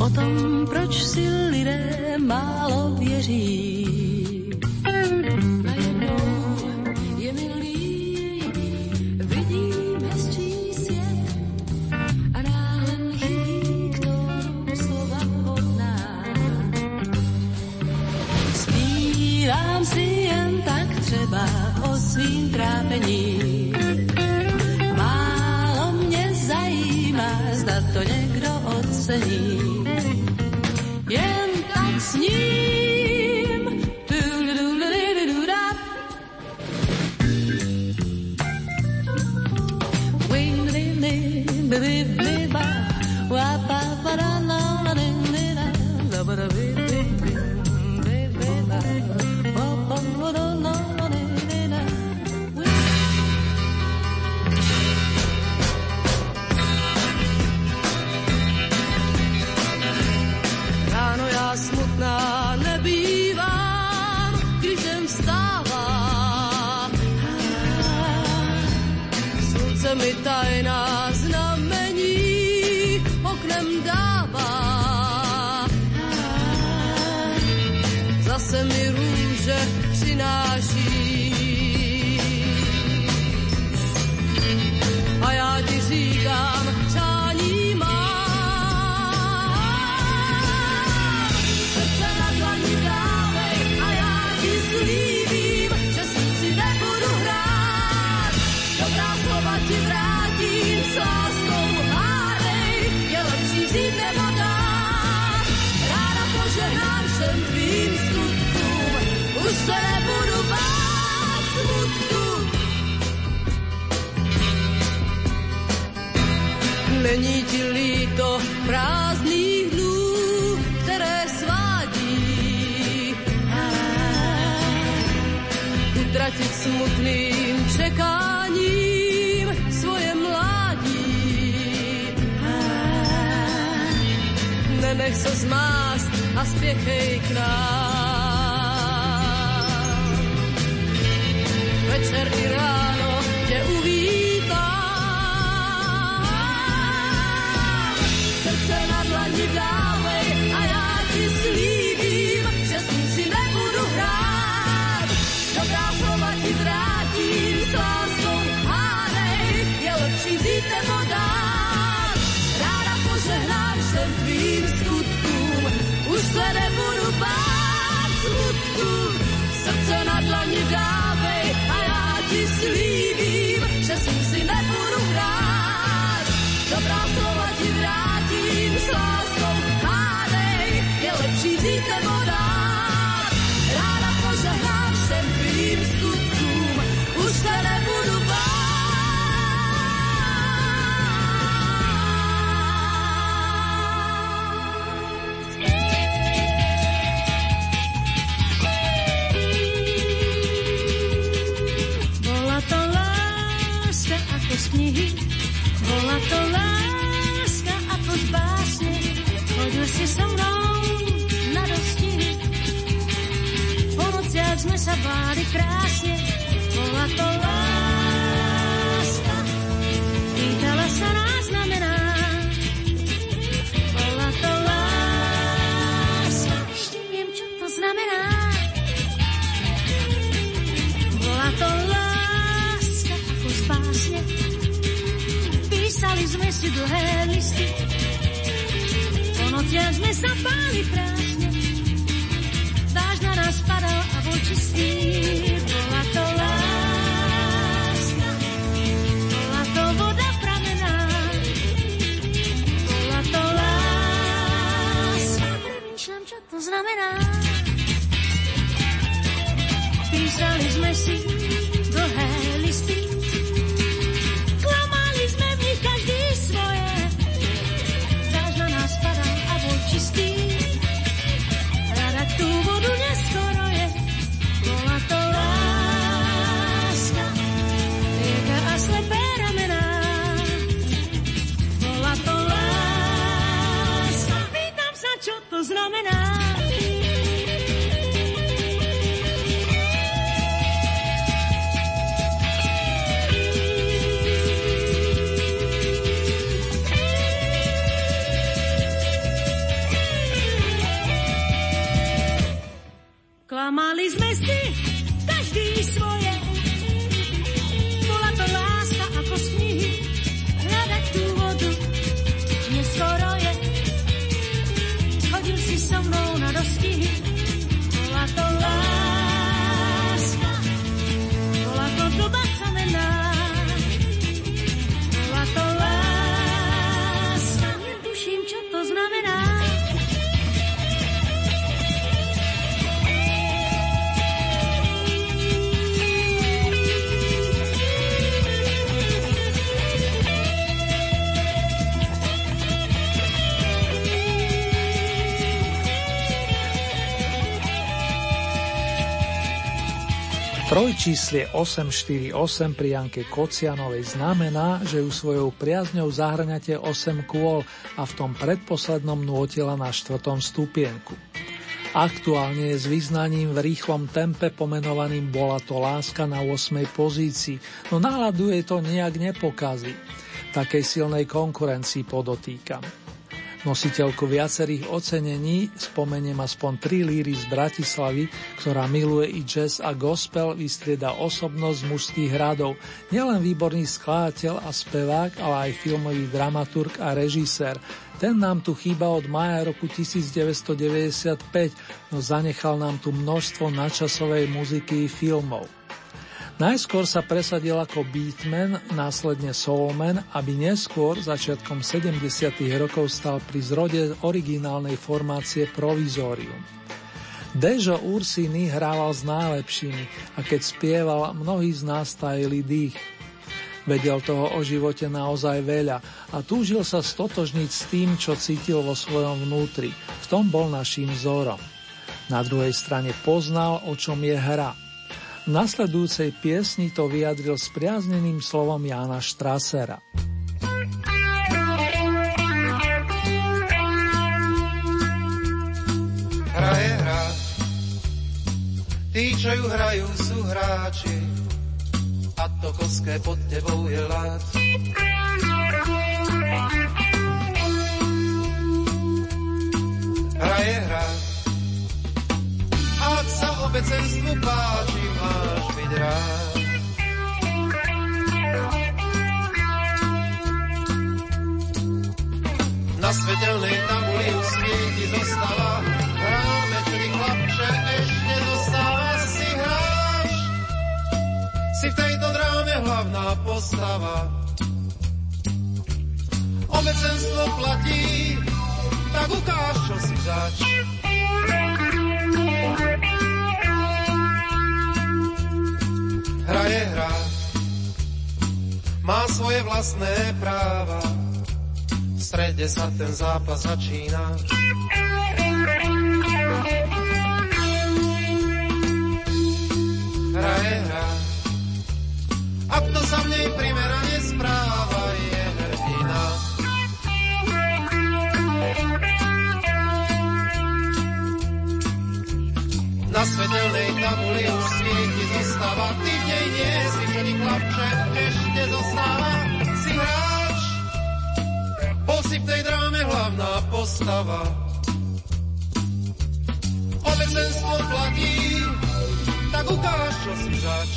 o 0.00 0.10
tom, 0.10 0.66
proč 0.70 1.02
si 1.02 1.28
lidé 1.50 2.18
málo 2.18 2.94
věří. 2.98 4.50
Zpívám 18.54 19.84
si 19.84 20.00
jen 20.00 20.62
tak 20.62 21.00
třeba 21.00 21.44
o 21.90 21.96
svým 21.96 22.50
trápení. 22.50 23.41
Ocení. 29.02 29.61
Utratit 126.32 126.54
smutným 126.54 127.68
čekáním 127.76 129.48
svoje 129.70 130.14
mládí. 130.14 132.08
Nenech 134.80 135.16
se 135.16 135.28
zmást 135.28 136.08
a 136.36 136.44
spěchej 136.44 137.20
k 137.20 137.30
nám. 137.30 137.61
To 206.20 206.38
láska 206.52 207.76
ako 207.88 208.12
z 208.12 208.24
básne, 208.28 208.94
chodil 209.56 209.86
si 209.88 210.04
so 210.04 210.24
mnou 210.28 210.64
na. 211.56 211.64
Po 213.96 214.04
nociach 214.12 214.58
sme 214.60 214.76
sa 214.76 214.94
báli 215.00 215.44
krásne, 215.48 216.14
bola 216.76 217.04
to 217.16 217.26
láska. 217.40 217.71
Si 236.52 236.68
dlhé 236.68 237.32
listy, 237.32 237.64
po 239.40 239.44
nociach 239.56 239.92
sme 239.96 240.12
sa 240.12 240.30
báli 240.44 240.84
krásne, 240.84 241.48
dáž 242.92 243.16
na 243.24 243.32
nás 243.40 243.56
padal 243.64 244.00
a 244.04 244.18
bol 244.20 244.36
čistý. 244.44 244.92
Bola 245.64 246.02
to 246.12 246.24
láska, 246.36 248.28
bola 249.32 249.62
to 249.64 249.84
voda 249.96 250.28
pramená, 250.44 250.94
bola 252.84 253.20
to 253.32 253.42
láska. 253.56 255.48
Premýšľam, 255.64 256.22
čo 256.28 256.36
to 256.52 256.58
znamená. 256.60 257.10
Písali 260.12 260.68
sme 260.68 260.92
si 260.92 261.31
Klamali 303.52 304.08
sme 304.08 304.32
Trojčíslie 350.82 351.46
848 351.54 352.34
pri 352.74 352.88
Janke 352.98 353.22
Kocianovej 353.30 354.18
znamená, 354.18 354.82
že 354.82 354.98
ju 354.98 355.14
svojou 355.14 355.54
priazňou 355.54 356.10
zahrňate 356.10 356.74
8 356.74 357.22
kôl 357.22 357.62
a 357.94 358.02
v 358.02 358.12
tom 358.18 358.34
predposlednom 358.34 359.22
nútila 359.22 359.78
na 359.78 359.94
štvrtom 359.94 360.42
stupienku. 360.42 361.14
Aktuálne 361.94 362.74
je 362.74 362.82
s 362.82 362.90
význaním 362.90 363.54
v 363.54 363.62
rýchlom 363.62 364.10
tempe 364.10 364.50
pomenovaným 364.50 365.30
Bola 365.30 365.62
to 365.62 365.78
láska 365.78 366.26
na 366.26 366.42
8. 366.42 366.82
pozícii, 366.90 367.62
no 367.94 368.02
náladu 368.02 368.50
jej 368.50 368.66
to 368.66 368.82
nejak 368.82 369.22
nepokazí. 369.22 369.94
Takej 370.50 370.82
silnej 370.82 371.30
konkurencii 371.30 372.02
podotýkam. 372.02 372.82
Nositeľku 373.62 374.26
viacerých 374.26 374.90
ocenení 374.90 375.70
spomeniem 375.78 376.34
aspoň 376.42 376.72
tri 376.82 377.06
líry 377.06 377.30
z 377.30 377.46
Bratislavy, 377.46 378.26
ktorá 378.58 378.90
miluje 378.90 379.38
i 379.38 379.46
jazz 379.46 379.78
a 379.78 379.94
gospel, 379.94 380.58
vystrieda 380.58 381.14
osobnosť 381.14 381.86
mužských 381.86 382.34
radov, 382.34 382.74
nielen 383.14 383.38
výborný 383.38 383.86
skladateľ 383.86 384.66
a 384.66 384.70
spevák, 384.74 385.38
ale 385.38 385.70
aj 385.70 385.78
filmový 385.78 386.26
dramaturg 386.26 386.98
a 386.98 387.14
režisér. 387.14 387.78
Ten 388.18 388.34
nám 388.34 388.66
tu 388.66 388.74
chýba 388.74 389.06
od 389.06 389.30
maja 389.30 389.70
roku 389.70 389.86
1995, 389.86 391.38
no 392.10 392.18
zanechal 392.18 392.82
nám 392.82 392.98
tu 392.98 393.14
množstvo 393.14 393.70
načasovej 393.70 394.50
muziky 394.50 395.06
i 395.06 395.08
filmov. 395.10 395.81
Najskôr 396.62 397.10
sa 397.10 397.26
presadil 397.26 397.74
ako 397.74 398.06
beatman, 398.06 398.78
následne 398.94 399.50
soulman, 399.50 400.22
aby 400.30 400.54
neskôr, 400.54 401.18
začiatkom 401.18 401.82
70. 401.82 402.22
rokov, 402.78 403.10
stal 403.10 403.42
pri 403.42 403.58
zrode 403.58 404.14
originálnej 404.22 404.94
formácie 404.94 405.66
Provisorium. 405.74 406.62
Dežo 407.50 407.98
Ursiny 408.06 408.70
hrával 408.70 409.10
s 409.10 409.26
najlepšími 409.26 410.38
a 410.38 410.46
keď 410.46 410.60
spieval, 410.62 411.34
mnohí 411.34 411.74
z 411.74 411.82
nás 411.82 412.14
tajili 412.14 412.62
dých. 412.62 412.98
Vedel 413.82 414.22
toho 414.22 414.54
o 414.54 414.62
živote 414.62 415.10
naozaj 415.10 415.66
veľa 415.66 415.98
a 416.30 416.46
túžil 416.46 416.86
sa 416.86 417.02
stotožniť 417.02 417.70
s 417.74 417.82
tým, 417.90 418.14
čo 418.14 418.38
cítil 418.38 418.86
vo 418.86 418.94
svojom 418.94 419.50
vnútri. 419.50 419.90
V 419.90 420.26
tom 420.30 420.46
bol 420.46 420.70
naším 420.70 421.10
vzorom. 421.10 421.58
Na 422.30 422.46
druhej 422.46 422.70
strane 422.70 423.10
poznal, 423.26 423.82
o 423.82 423.98
čom 423.98 424.22
je 424.22 424.38
hra– 424.38 424.78
v 425.42 425.50
nasledujúcej 425.50 426.30
piesni 426.38 426.94
to 426.94 427.10
vyjadril 427.10 427.58
spriazneným 427.58 428.38
slovom 428.38 428.78
Jána 428.86 429.18
Štrasera. 429.18 429.98
Hra 436.52 436.74
je 436.78 436.92
hra, 436.94 437.22
tí, 439.10 439.24
čo 439.34 439.50
ju 439.50 439.64
hrajú, 439.66 440.06
sú 440.14 440.38
hráči 440.46 441.16
a 442.38 442.44
to 442.62 442.70
koské 442.74 443.18
pod 443.22 443.38
tebou 443.50 443.86
je 443.90 444.02
lát. 444.06 444.42
Hra 450.38 450.58
je 450.58 450.76
hra, 450.86 451.06
ak 453.02 453.26
sa 453.26 453.50
obecenstvu 453.66 454.32
páči, 454.38 455.04
máš 455.18 455.64
byť 455.74 455.92
rád. 455.98 456.54
Na 463.02 463.10
svetelnej 463.10 463.76
tabuli 463.90 464.28
už 464.30 464.46
svieti 464.46 465.04
zostava, 465.10 465.72
hráme, 466.22 466.78
mi 466.86 467.08
chlapče 467.10 467.70
ešte 467.98 468.34
zostáva, 468.46 469.10
si 469.26 469.48
hráš. 469.58 470.34
Si 471.82 471.86
v 471.90 471.94
tejto 471.98 472.26
dráme 472.30 472.74
hlavná 472.86 473.26
postava. 473.42 474.16
Obecenstvo 476.70 477.42
platí, 477.58 478.38
tak 479.10 479.28
ukáž, 479.34 479.76
čo 479.90 479.96
si 479.98 480.16
zač. 480.22 480.56
Hra 486.52 486.68
je 486.68 486.84
hra, 486.84 487.12
má 489.00 489.24
svoje 489.24 489.64
vlastné 489.64 490.36
práva, 490.36 491.00
v 492.12 492.20
strede 492.20 492.68
sa 492.68 492.92
ten 492.92 493.08
zápas 493.08 493.64
začína. 493.64 494.36
Hra 500.36 500.54
je 500.60 500.76
hra, 500.92 501.08
a 502.68 502.76
kto 502.84 503.00
sa 503.00 503.18
v 503.24 503.26
nej 503.32 503.46
primerane 503.56 503.91
Na 513.22 513.30
svetelnej 513.30 513.90
tabuli 514.02 514.42
už 514.50 514.64
svieti 514.82 515.24
zostava, 515.30 515.94
ty 516.02 516.10
v 516.10 516.24
nej 516.26 516.46
nie 516.58 516.74
si, 516.90 517.04
čo 517.06 517.20
chlapče 517.38 517.88
ešte 518.18 518.62
zostáva. 518.66 519.30
Si 519.78 519.90
hráč, 519.94 520.60
bol 522.02 522.20
si 522.26 522.36
v 522.42 522.44
tej 522.50 522.60
dráme 522.66 523.00
hlavná 523.06 523.52
postava. 523.70 524.42
Obecenstvo 526.98 527.74
platí, 527.94 528.34
tak 529.54 529.66
ukáž, 529.70 530.14
čo 530.26 530.32
si 530.42 530.54
zač. 530.58 530.92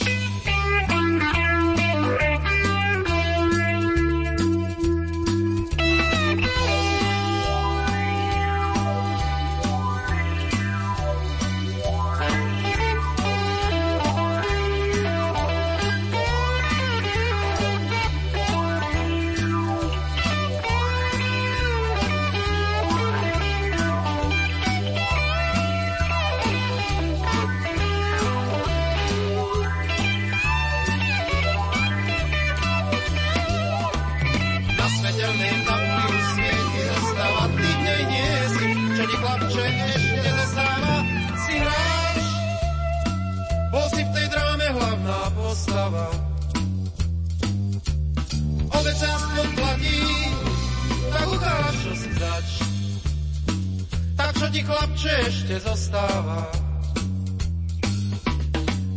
chlapče 54.66 55.13
ešte 55.30 55.55
zostáva. 55.61 56.49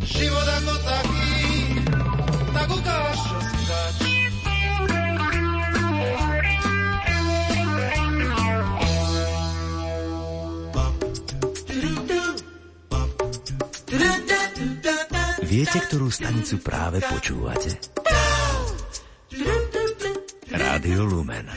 Život 0.08 0.48
ako 0.48 0.74
taký, 0.82 1.36
tak 2.56 2.68
ukáž, 2.72 3.18
čo 3.20 3.38
si 3.44 3.60
dáš. 3.68 3.96
Viete, 15.48 15.78
ktorú 15.80 16.12
stanicu 16.12 16.60
práve 16.60 17.00
počúvate? 17.02 17.72
Rádio 20.48 21.02
Lumen. 21.08 21.50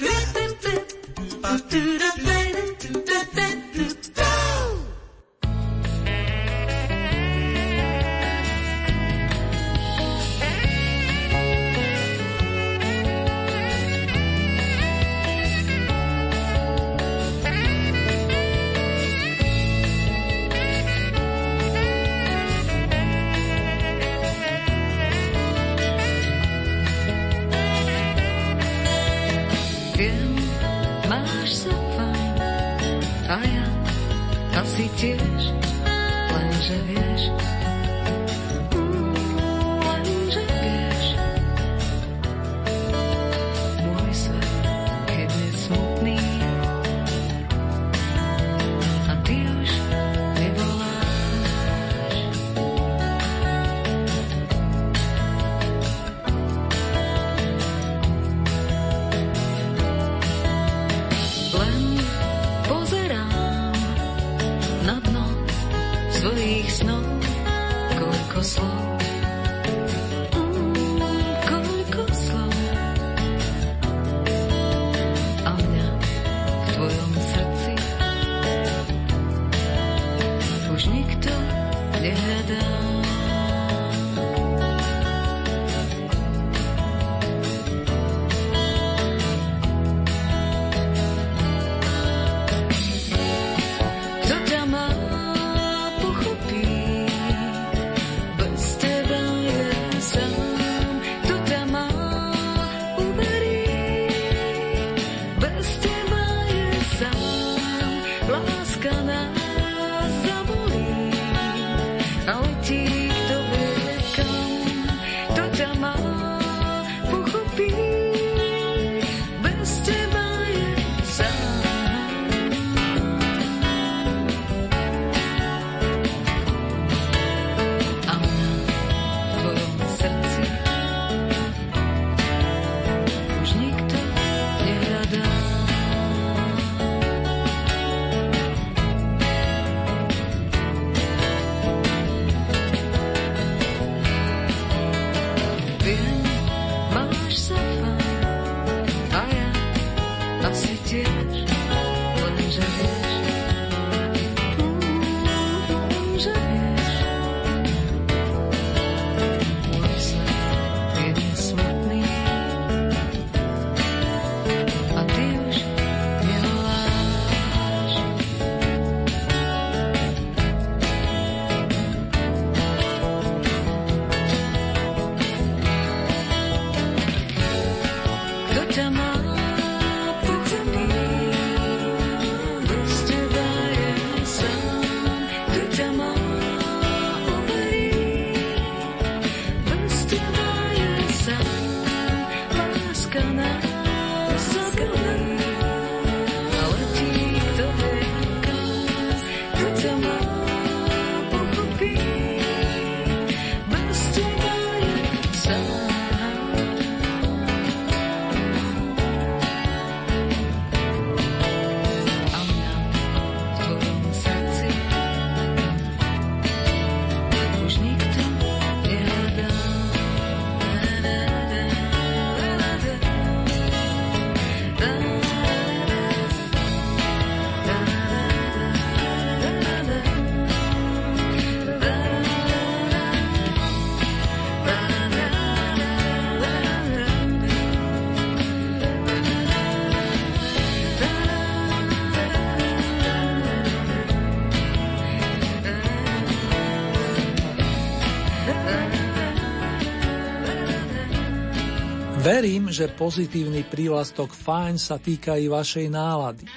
Verím, 252.41 252.73
že 252.73 252.89
pozitívny 252.89 253.61
prívlastok 253.69 254.33
fajn 254.33 254.81
sa 254.81 254.97
týka 254.97 255.37
i 255.37 255.45
vašej 255.45 255.93
nálady. 255.93 256.49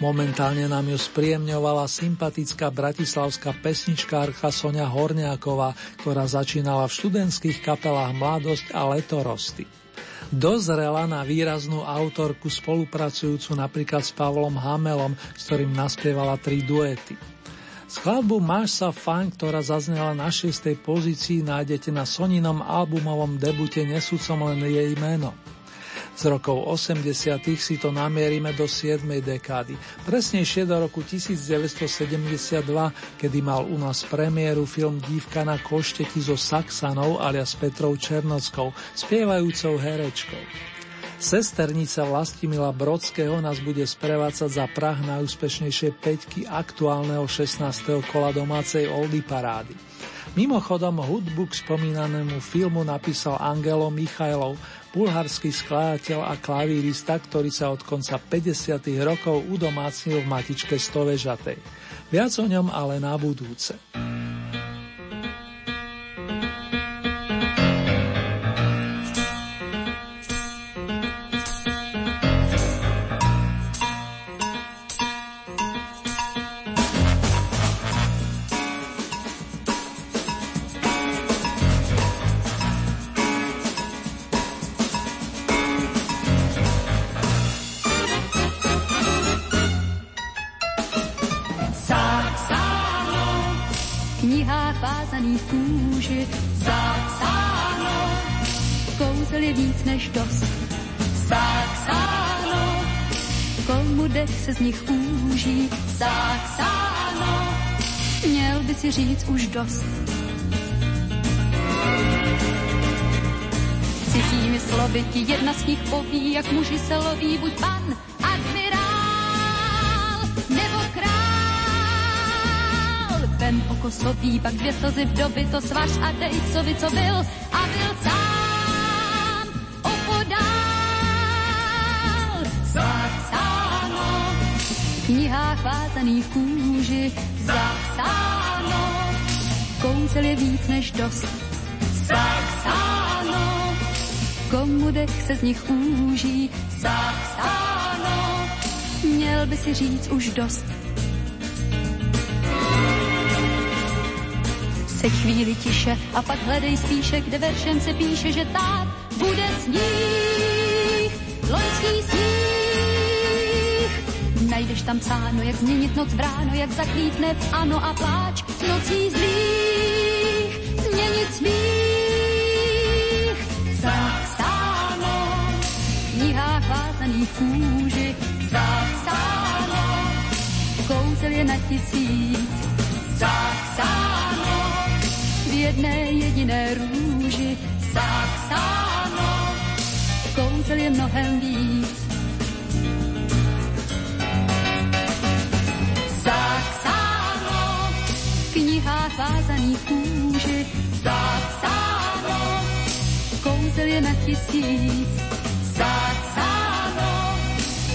Momentálne 0.00 0.64
nám 0.72 0.88
ju 0.88 0.96
spríjemňovala 0.96 1.84
sympatická 1.84 2.72
bratislavská 2.72 3.52
pesničkárka 3.60 4.48
Sonia 4.48 4.88
Horniaková, 4.88 5.76
ktorá 6.00 6.24
začínala 6.24 6.88
v 6.88 6.96
študentských 6.96 7.60
kapelách 7.60 8.16
Mladosť 8.16 8.72
a 8.72 8.88
Letorosty. 8.88 9.68
Dozrela 10.32 11.04
na 11.04 11.20
výraznú 11.28 11.84
autorku 11.84 12.48
spolupracujúcu 12.48 13.52
napríklad 13.52 14.08
s 14.08 14.16
Pavlom 14.16 14.56
Hamelom, 14.56 15.12
s 15.36 15.44
ktorým 15.44 15.76
naspievala 15.76 16.40
tri 16.40 16.64
duety. 16.64 17.20
Skladbu 17.88 18.36
Máš 18.44 18.84
sa 18.84 18.92
fajn, 18.92 19.32
ktorá 19.32 19.64
zaznela 19.64 20.12
na 20.12 20.28
6. 20.28 20.76
pozícii, 20.84 21.40
nájdete 21.40 21.88
na 21.88 22.04
Soninom 22.04 22.60
albumovom 22.60 23.40
debute 23.40 23.80
nesúcom 23.80 24.52
len 24.52 24.60
jej 24.60 24.92
meno. 25.00 25.32
Z 26.12 26.28
rokov 26.28 26.68
80. 26.68 27.00
si 27.56 27.80
to 27.80 27.88
namierime 27.88 28.52
do 28.52 28.68
7. 28.68 29.08
dekády, 29.24 29.72
presnejšie 30.04 30.68
do 30.68 30.84
roku 30.84 31.00
1972, 31.00 32.60
kedy 33.16 33.38
mal 33.40 33.64
u 33.64 33.80
nás 33.80 34.04
premiéru 34.04 34.68
film 34.68 35.00
Dívka 35.08 35.48
na 35.48 35.56
košteti 35.56 36.20
so 36.20 36.36
Saxanou 36.36 37.16
alias 37.24 37.56
Petrou 37.56 37.96
Černockou, 37.96 38.68
spievajúcou 38.92 39.80
herečkou. 39.80 40.44
Sesternica 41.18 42.06
Vlastimila 42.06 42.70
Brodského 42.70 43.42
nás 43.42 43.58
bude 43.58 43.82
sprevácať 43.82 44.54
za 44.54 44.70
prah 44.70 44.94
najúspešnejšej 45.02 45.92
peťky 45.98 46.40
aktuálneho 46.46 47.26
16. 47.26 47.58
kola 48.06 48.30
domácej 48.30 48.86
Oldy 48.86 49.26
parády. 49.26 49.74
Mimochodom 50.38 51.02
hudbu 51.02 51.50
k 51.50 51.58
spomínanému 51.66 52.38
filmu 52.38 52.86
napísal 52.86 53.34
Angelo 53.42 53.90
Michajlov, 53.90 54.54
bulharský 54.94 55.50
skladateľ 55.50 56.22
a 56.22 56.38
klavírista, 56.38 57.18
ktorý 57.18 57.50
sa 57.50 57.74
od 57.74 57.82
konca 57.82 58.22
50. 58.22 58.78
rokov 59.02 59.42
udomácnil 59.50 60.22
v 60.22 60.30
matičke 60.30 60.78
Stovežatej. 60.78 61.58
Viac 62.14 62.32
o 62.38 62.46
ňom 62.46 62.70
ale 62.70 63.02
na 63.02 63.18
budúce. 63.18 63.74
Se 104.48 104.54
z 104.54 104.58
nich 104.58 104.84
úží 105.30 105.70
sáno. 105.98 107.54
Měl 108.28 108.62
by 108.62 108.74
si 108.74 108.90
říct 108.90 109.28
už 109.28 109.46
dost. 109.46 109.84
Cizími 114.12 114.60
slovy 114.60 115.04
ti 115.12 115.32
jedna 115.32 115.52
z 115.52 115.66
nich 115.66 115.78
poví, 115.90 116.32
jak 116.32 116.52
muži 116.52 116.78
se 116.78 116.96
loví, 116.96 117.38
buď 117.38 117.60
pan, 117.60 117.96
admirál 118.32 120.20
nebo 120.48 120.78
král. 120.92 121.08
Vem 123.38 123.62
oko 123.68 123.90
sobí, 123.90 124.40
pak 124.40 124.54
dvě 124.54 124.72
slzy 124.72 125.04
v 125.04 125.12
doby, 125.12 125.48
to 125.50 125.60
svaž 125.60 125.90
a 126.02 126.12
dej, 126.12 126.40
co 126.52 126.62
by, 126.62 126.74
co 126.74 126.90
byl 126.90 127.16
a 127.52 127.66
byl 127.66 127.96
sám 128.02 128.27
knihách 135.08 135.64
vázaných 135.64 136.24
v 136.24 136.28
kůži 136.28 137.12
zapsáno. 137.40 138.80
Kouzel 139.80 140.24
je 140.24 140.36
víc 140.36 140.68
než 140.68 140.90
dost 140.90 141.26
zapsáno. 141.92 143.76
Komu 144.50 144.90
dech 144.90 145.22
se 145.26 145.36
z 145.36 145.42
nich 145.42 145.70
úží 145.70 146.50
zapsáno. 146.78 148.48
Měl 149.04 149.46
by 149.46 149.56
si 149.56 149.74
říct 149.74 150.08
už 150.08 150.30
dost. 150.30 150.64
Se 154.86 155.08
chvíli 155.08 155.54
tiše 155.54 155.98
a 156.14 156.22
pak 156.22 156.42
hledej 156.42 156.76
spíše, 156.76 157.20
kde 157.20 157.38
veršem 157.38 157.80
se 157.80 157.94
píše, 157.94 158.32
že 158.32 158.44
tak 158.44 158.88
bude 159.18 159.48
sníh, 159.64 161.12
loňský 161.50 162.02
sníh 162.10 162.57
najdeš 164.58 164.82
tam 164.82 164.98
psáno, 164.98 165.42
jak 165.42 165.56
změnit 165.56 165.96
noc 165.96 166.14
v 166.14 166.20
ráno, 166.20 166.54
jak 166.54 166.70
zaklítne 166.70 167.34
v 167.34 167.52
ano 167.52 167.84
a 167.84 167.94
pláč. 167.94 168.42
Nocí 168.68 169.10
zlých, 169.10 170.52
změnit 170.82 171.34
smích. 171.34 173.38
Zapsáno, 173.78 175.14
v 175.62 176.12
knihách 176.12 176.68
vázaných 176.68 177.28
kůži, 177.38 178.16
zapsáno, 178.50 179.82
kouzel 180.86 181.30
je 181.30 181.44
na 181.44 181.56
tisíc, 181.68 182.50
zapsáno, 183.14 184.58
v 185.46 185.52
jedné 185.52 185.96
jediné 186.10 186.74
růži, 186.74 187.58
zapsáno, 187.94 189.54
kouzel 190.34 190.78
je 190.78 190.90
mnohem 190.90 191.40
víc, 191.40 192.07
knihách 198.88 199.18
vázaných 199.18 199.78
kůži 199.78 200.66
zapsáno, 201.02 202.64
kouzel 203.42 203.86
je 203.86 204.00
na 204.00 204.14
tisíc. 204.24 205.08
Zapsáno, 205.62 207.38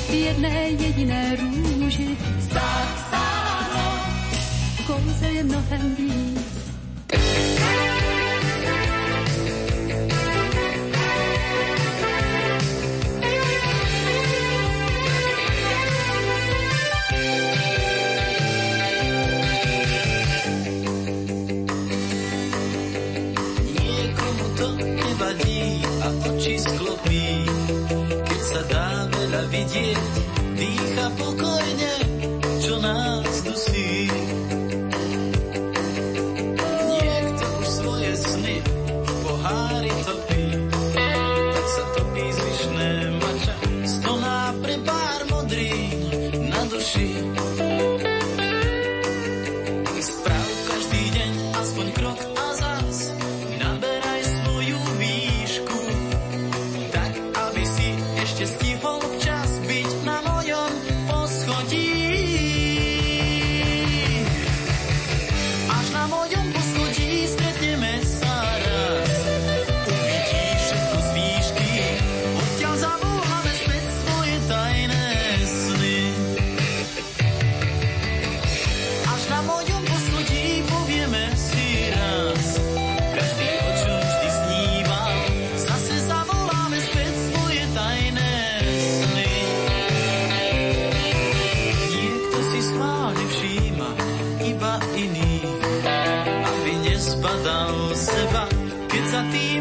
v 0.09 0.13
jedné 0.13 0.69
jediné 0.69 1.35
růži 1.35 2.17
zapsáno, 2.39 4.05
kouzel 4.87 5.29
je 5.29 5.43
mnohem 5.43 5.95
víc. 5.95 6.63
Dýcha 30.57 31.05
pokojne, 31.17 31.93
čo 32.61 32.75
nás 32.81 33.41
dusí. 33.45 34.09
ty 92.53 92.61
schválne 92.61 93.25
všíma 93.33 93.89
iba 94.45 94.73
iný, 94.93 95.41
aby 96.45 96.71
nespadal 96.85 97.73
seba, 97.97 98.45
keď 98.85 99.03
sa 99.09 99.21
tým 99.33 99.52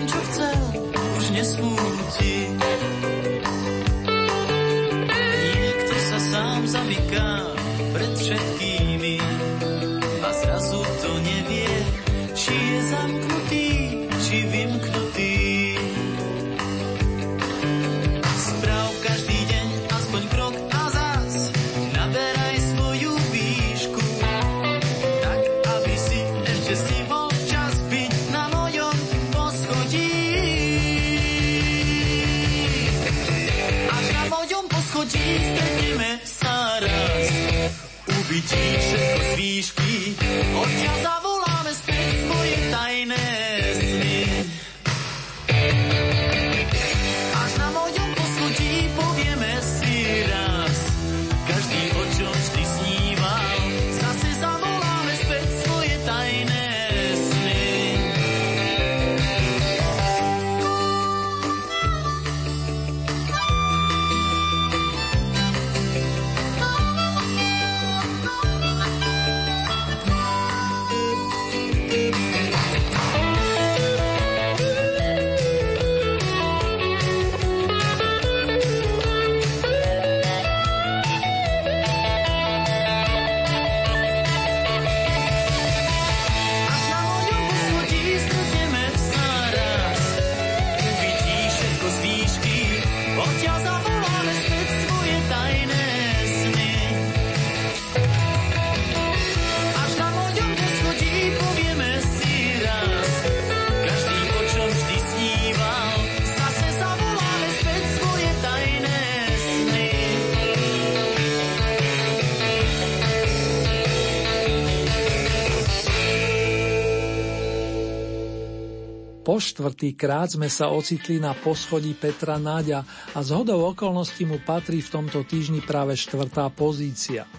Po 119.23 119.39
štvrtý 119.39 119.95
krát 119.95 120.35
sme 120.35 120.51
sa 120.51 120.67
ocitli 120.75 121.23
na 121.23 121.31
poschodí 121.31 121.95
Petra 121.95 122.43
Náďa 122.43 122.83
a 123.15 123.23
z 123.23 123.31
hodou 123.39 123.71
okolností 123.71 124.27
mu 124.27 124.43
patrí 124.43 124.83
v 124.83 124.99
tomto 124.99 125.23
týždni 125.23 125.63
práve 125.63 125.95
štvrtá 125.95 126.51
pozícia. 126.51 127.31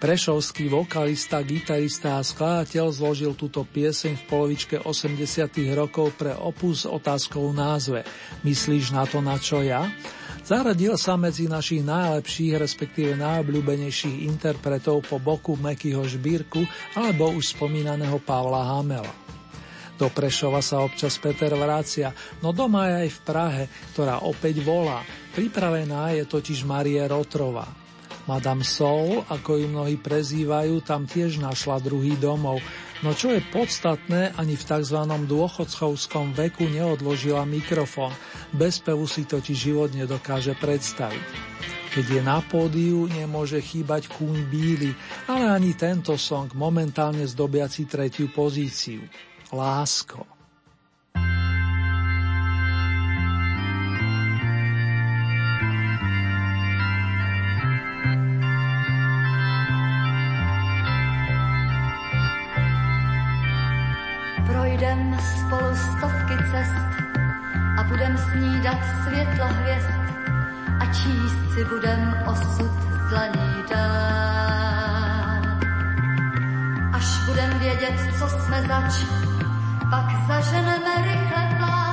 Prešovský 0.00 0.72
vokalista, 0.72 1.44
gitarista 1.44 2.16
a 2.16 2.24
skladateľ 2.24 2.88
zložil 2.88 3.36
túto 3.36 3.68
pieseň 3.68 4.16
v 4.16 4.24
polovičke 4.32 4.76
80 4.80 5.52
rokov 5.76 6.16
pre 6.16 6.32
opus 6.32 6.88
otázkou 6.88 7.52
názve 7.52 8.00
Myslíš 8.40 8.96
na 8.96 9.04
to, 9.04 9.20
na 9.20 9.36
čo 9.36 9.60
ja? 9.60 9.92
Zaradil 10.40 10.96
sa 10.96 11.20
medzi 11.20 11.52
našich 11.52 11.84
najlepších, 11.84 12.56
respektíve 12.56 13.12
najobľúbenejších 13.20 14.24
interpretov 14.24 15.04
po 15.04 15.20
boku 15.20 15.52
Mekyho 15.60 16.00
Žbírku 16.00 16.64
alebo 16.96 17.36
už 17.36 17.52
spomínaného 17.60 18.16
Pavla 18.24 18.72
Hamela. 18.72 19.12
Do 20.00 20.08
Prešova 20.08 20.64
sa 20.64 20.80
občas 20.80 21.20
Peter 21.20 21.52
vrácia, 21.52 22.16
no 22.40 22.56
doma 22.56 22.88
je 22.88 22.94
aj 23.04 23.10
v 23.12 23.20
Prahe, 23.20 23.64
ktorá 23.92 24.24
opäť 24.24 24.64
volá. 24.64 25.04
Pripravená 25.36 26.16
je 26.16 26.24
totiž 26.24 26.64
Marie 26.64 27.04
Rotrová. 27.04 27.68
Madame 28.24 28.64
Soul, 28.64 29.20
ako 29.28 29.60
ju 29.60 29.68
mnohí 29.68 30.00
prezývajú, 30.00 30.80
tam 30.88 31.04
tiež 31.04 31.36
našla 31.44 31.84
druhý 31.84 32.16
domov, 32.16 32.64
no 33.04 33.12
čo 33.12 33.28
je 33.28 33.44
podstatné, 33.52 34.32
ani 34.40 34.56
v 34.56 34.64
tzv. 34.64 35.04
dôchodchovskom 35.04 36.32
veku 36.32 36.64
neodložila 36.72 37.44
mikrofón, 37.44 38.16
bez 38.56 38.80
pevu 38.80 39.04
si 39.04 39.28
totiž 39.28 39.68
život 39.68 39.92
nedokáže 39.92 40.56
predstaviť. 40.56 41.28
Keď 41.92 42.06
je 42.08 42.22
na 42.24 42.40
pódiu, 42.40 43.04
nemôže 43.04 43.60
chýbať 43.60 44.08
kúň 44.16 44.48
bíly, 44.48 44.96
ale 45.28 45.50
ani 45.50 45.76
tento 45.76 46.16
song 46.16 46.48
momentálne 46.56 47.26
zdobiaci 47.28 47.84
tretiu 47.84 48.32
pozíciu. 48.32 49.04
Lásko. 49.52 50.26
Projdem 64.46 65.18
spolu 65.18 65.76
stovky 65.76 66.36
cest 66.50 66.74
a 67.78 67.82
budem 67.82 68.18
snídat 68.18 68.78
světlo 69.04 69.46
hvězd 69.46 69.90
a 70.80 70.84
číst 70.86 71.54
si 71.54 71.64
budem 71.64 72.14
osud 72.26 72.70
z 72.70 73.10
dlaní. 73.10 73.50
Až 76.92 77.26
budem 77.26 77.58
vědět, 77.58 78.14
co 78.18 78.28
jsme 78.28 78.62
zač, 78.62 79.29
pak 79.90 80.06
zaženeme 80.26 80.94
rychle 81.02 81.56
pláč 81.58 81.89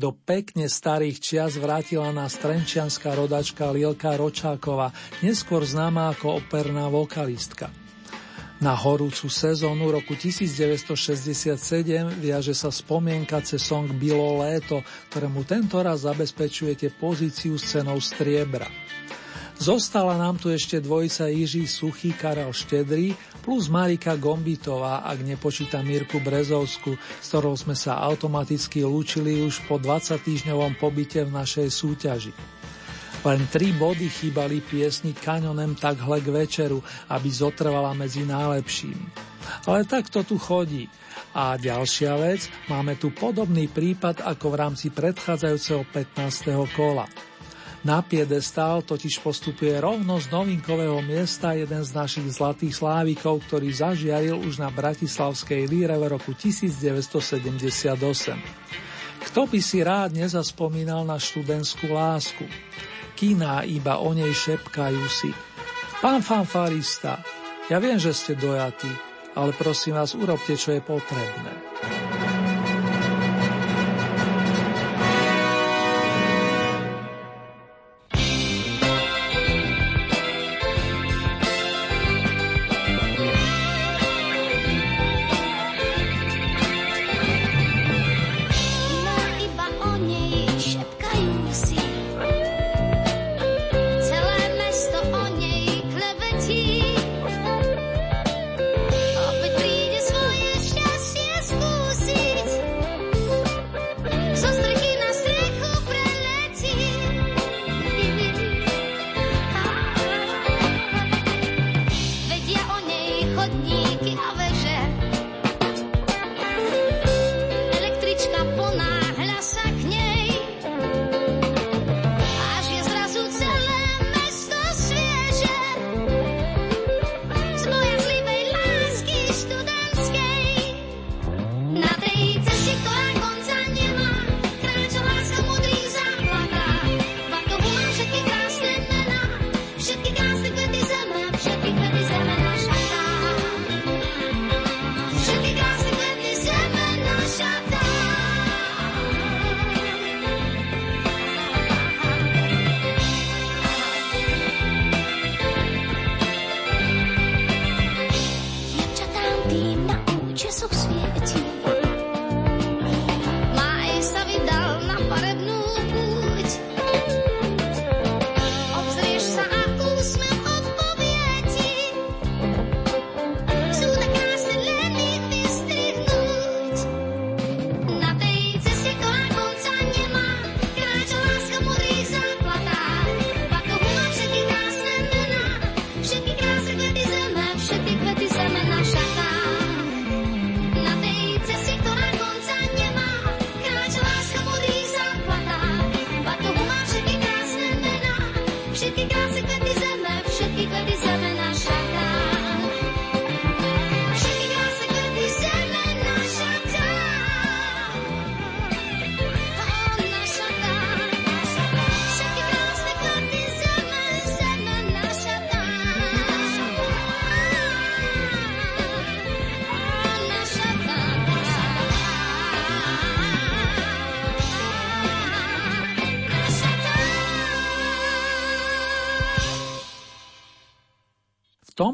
Do 0.00 0.16
pekne 0.16 0.64
starých 0.64 1.20
čias 1.20 1.60
vrátila 1.60 2.08
nás 2.08 2.32
trenčianská 2.40 3.12
rodačka 3.12 3.68
Lielka 3.68 4.16
Ročáková, 4.16 4.96
neskôr 5.20 5.60
známa 5.60 6.08
ako 6.16 6.40
operná 6.40 6.88
vokalistka. 6.88 7.68
Na 8.60 8.76
horúcu 8.76 9.32
sezónu 9.32 9.88
roku 9.88 10.12
1967 10.12 11.56
viaže 12.20 12.52
sa 12.52 12.68
spomienka 12.68 13.40
cez 13.40 13.64
song 13.64 13.88
Bilo 13.88 14.44
léto, 14.44 14.84
ktorému 15.08 15.48
tento 15.48 15.80
raz 15.80 16.04
zabezpečujete 16.04 16.92
pozíciu 17.00 17.56
s 17.56 17.72
cenou 17.72 17.96
striebra. 18.04 18.68
Zostala 19.56 20.20
nám 20.20 20.36
tu 20.36 20.52
ešte 20.52 20.76
dvojica 20.76 21.32
Jiří 21.32 21.64
Suchý, 21.64 22.12
Karel 22.12 22.52
Štedrý 22.52 23.16
plus 23.40 23.72
Marika 23.72 24.12
Gombitová, 24.20 25.08
ak 25.08 25.24
nepočíta 25.24 25.80
Mirku 25.80 26.20
Brezovsku, 26.20 27.00
s 27.00 27.26
ktorou 27.32 27.56
sme 27.56 27.72
sa 27.72 27.96
automaticky 27.96 28.84
lúčili 28.84 29.40
už 29.40 29.64
po 29.72 29.80
20-týždňovom 29.80 30.76
pobyte 30.76 31.24
v 31.24 31.32
našej 31.32 31.68
súťaži. 31.72 32.59
Len 33.20 33.40
tri 33.52 33.76
body 33.76 34.08
chýbali 34.08 34.64
piesni 34.64 35.12
Kaňonem 35.12 35.76
tak 35.76 36.00
hle 36.00 36.24
k 36.24 36.32
večeru, 36.32 36.80
aby 37.12 37.28
zotrvala 37.28 37.92
medzi 37.92 38.24
najlepším. 38.24 38.96
Ale 39.68 39.84
tak 39.84 40.08
to 40.08 40.24
tu 40.24 40.40
chodí. 40.40 40.88
A 41.36 41.60
ďalšia 41.60 42.16
vec, 42.16 42.48
máme 42.72 42.96
tu 42.96 43.12
podobný 43.12 43.68
prípad 43.68 44.24
ako 44.24 44.46
v 44.50 44.56
rámci 44.56 44.88
predchádzajúceho 44.88 45.84
15. 45.92 46.72
kola. 46.72 47.04
Na 47.80 48.00
piedestál 48.04 48.84
totiž 48.84 49.20
postupuje 49.24 49.72
rovno 49.80 50.20
z 50.20 50.28
novinkového 50.28 51.00
miesta 51.00 51.56
jeden 51.56 51.80
z 51.80 51.92
našich 51.96 52.28
zlatých 52.28 52.76
slávikov, 52.76 53.40
ktorý 53.48 53.72
zažiaril 53.72 54.36
už 54.36 54.60
na 54.60 54.68
Bratislavskej 54.72 55.68
líre 55.68 55.96
v 55.96 56.12
roku 56.12 56.32
1978. 56.36 58.00
Kto 59.28 59.40
by 59.44 59.60
si 59.60 59.84
rád 59.84 60.16
nezaspomínal 60.16 61.04
na 61.04 61.20
študentskú 61.20 61.92
lásku? 61.92 62.44
Kína 63.20 63.68
iba 63.68 64.00
o 64.00 64.16
nej 64.16 64.32
šepkajú 64.32 65.04
si. 65.12 65.28
Pán 66.00 66.24
fanfarista, 66.24 67.20
ja 67.68 67.76
viem, 67.76 68.00
že 68.00 68.16
ste 68.16 68.32
dojatí, 68.32 68.88
ale 69.36 69.52
prosím 69.52 70.00
vás, 70.00 70.16
urobte, 70.16 70.56
čo 70.56 70.72
je 70.72 70.80
potrebné. 70.80 71.69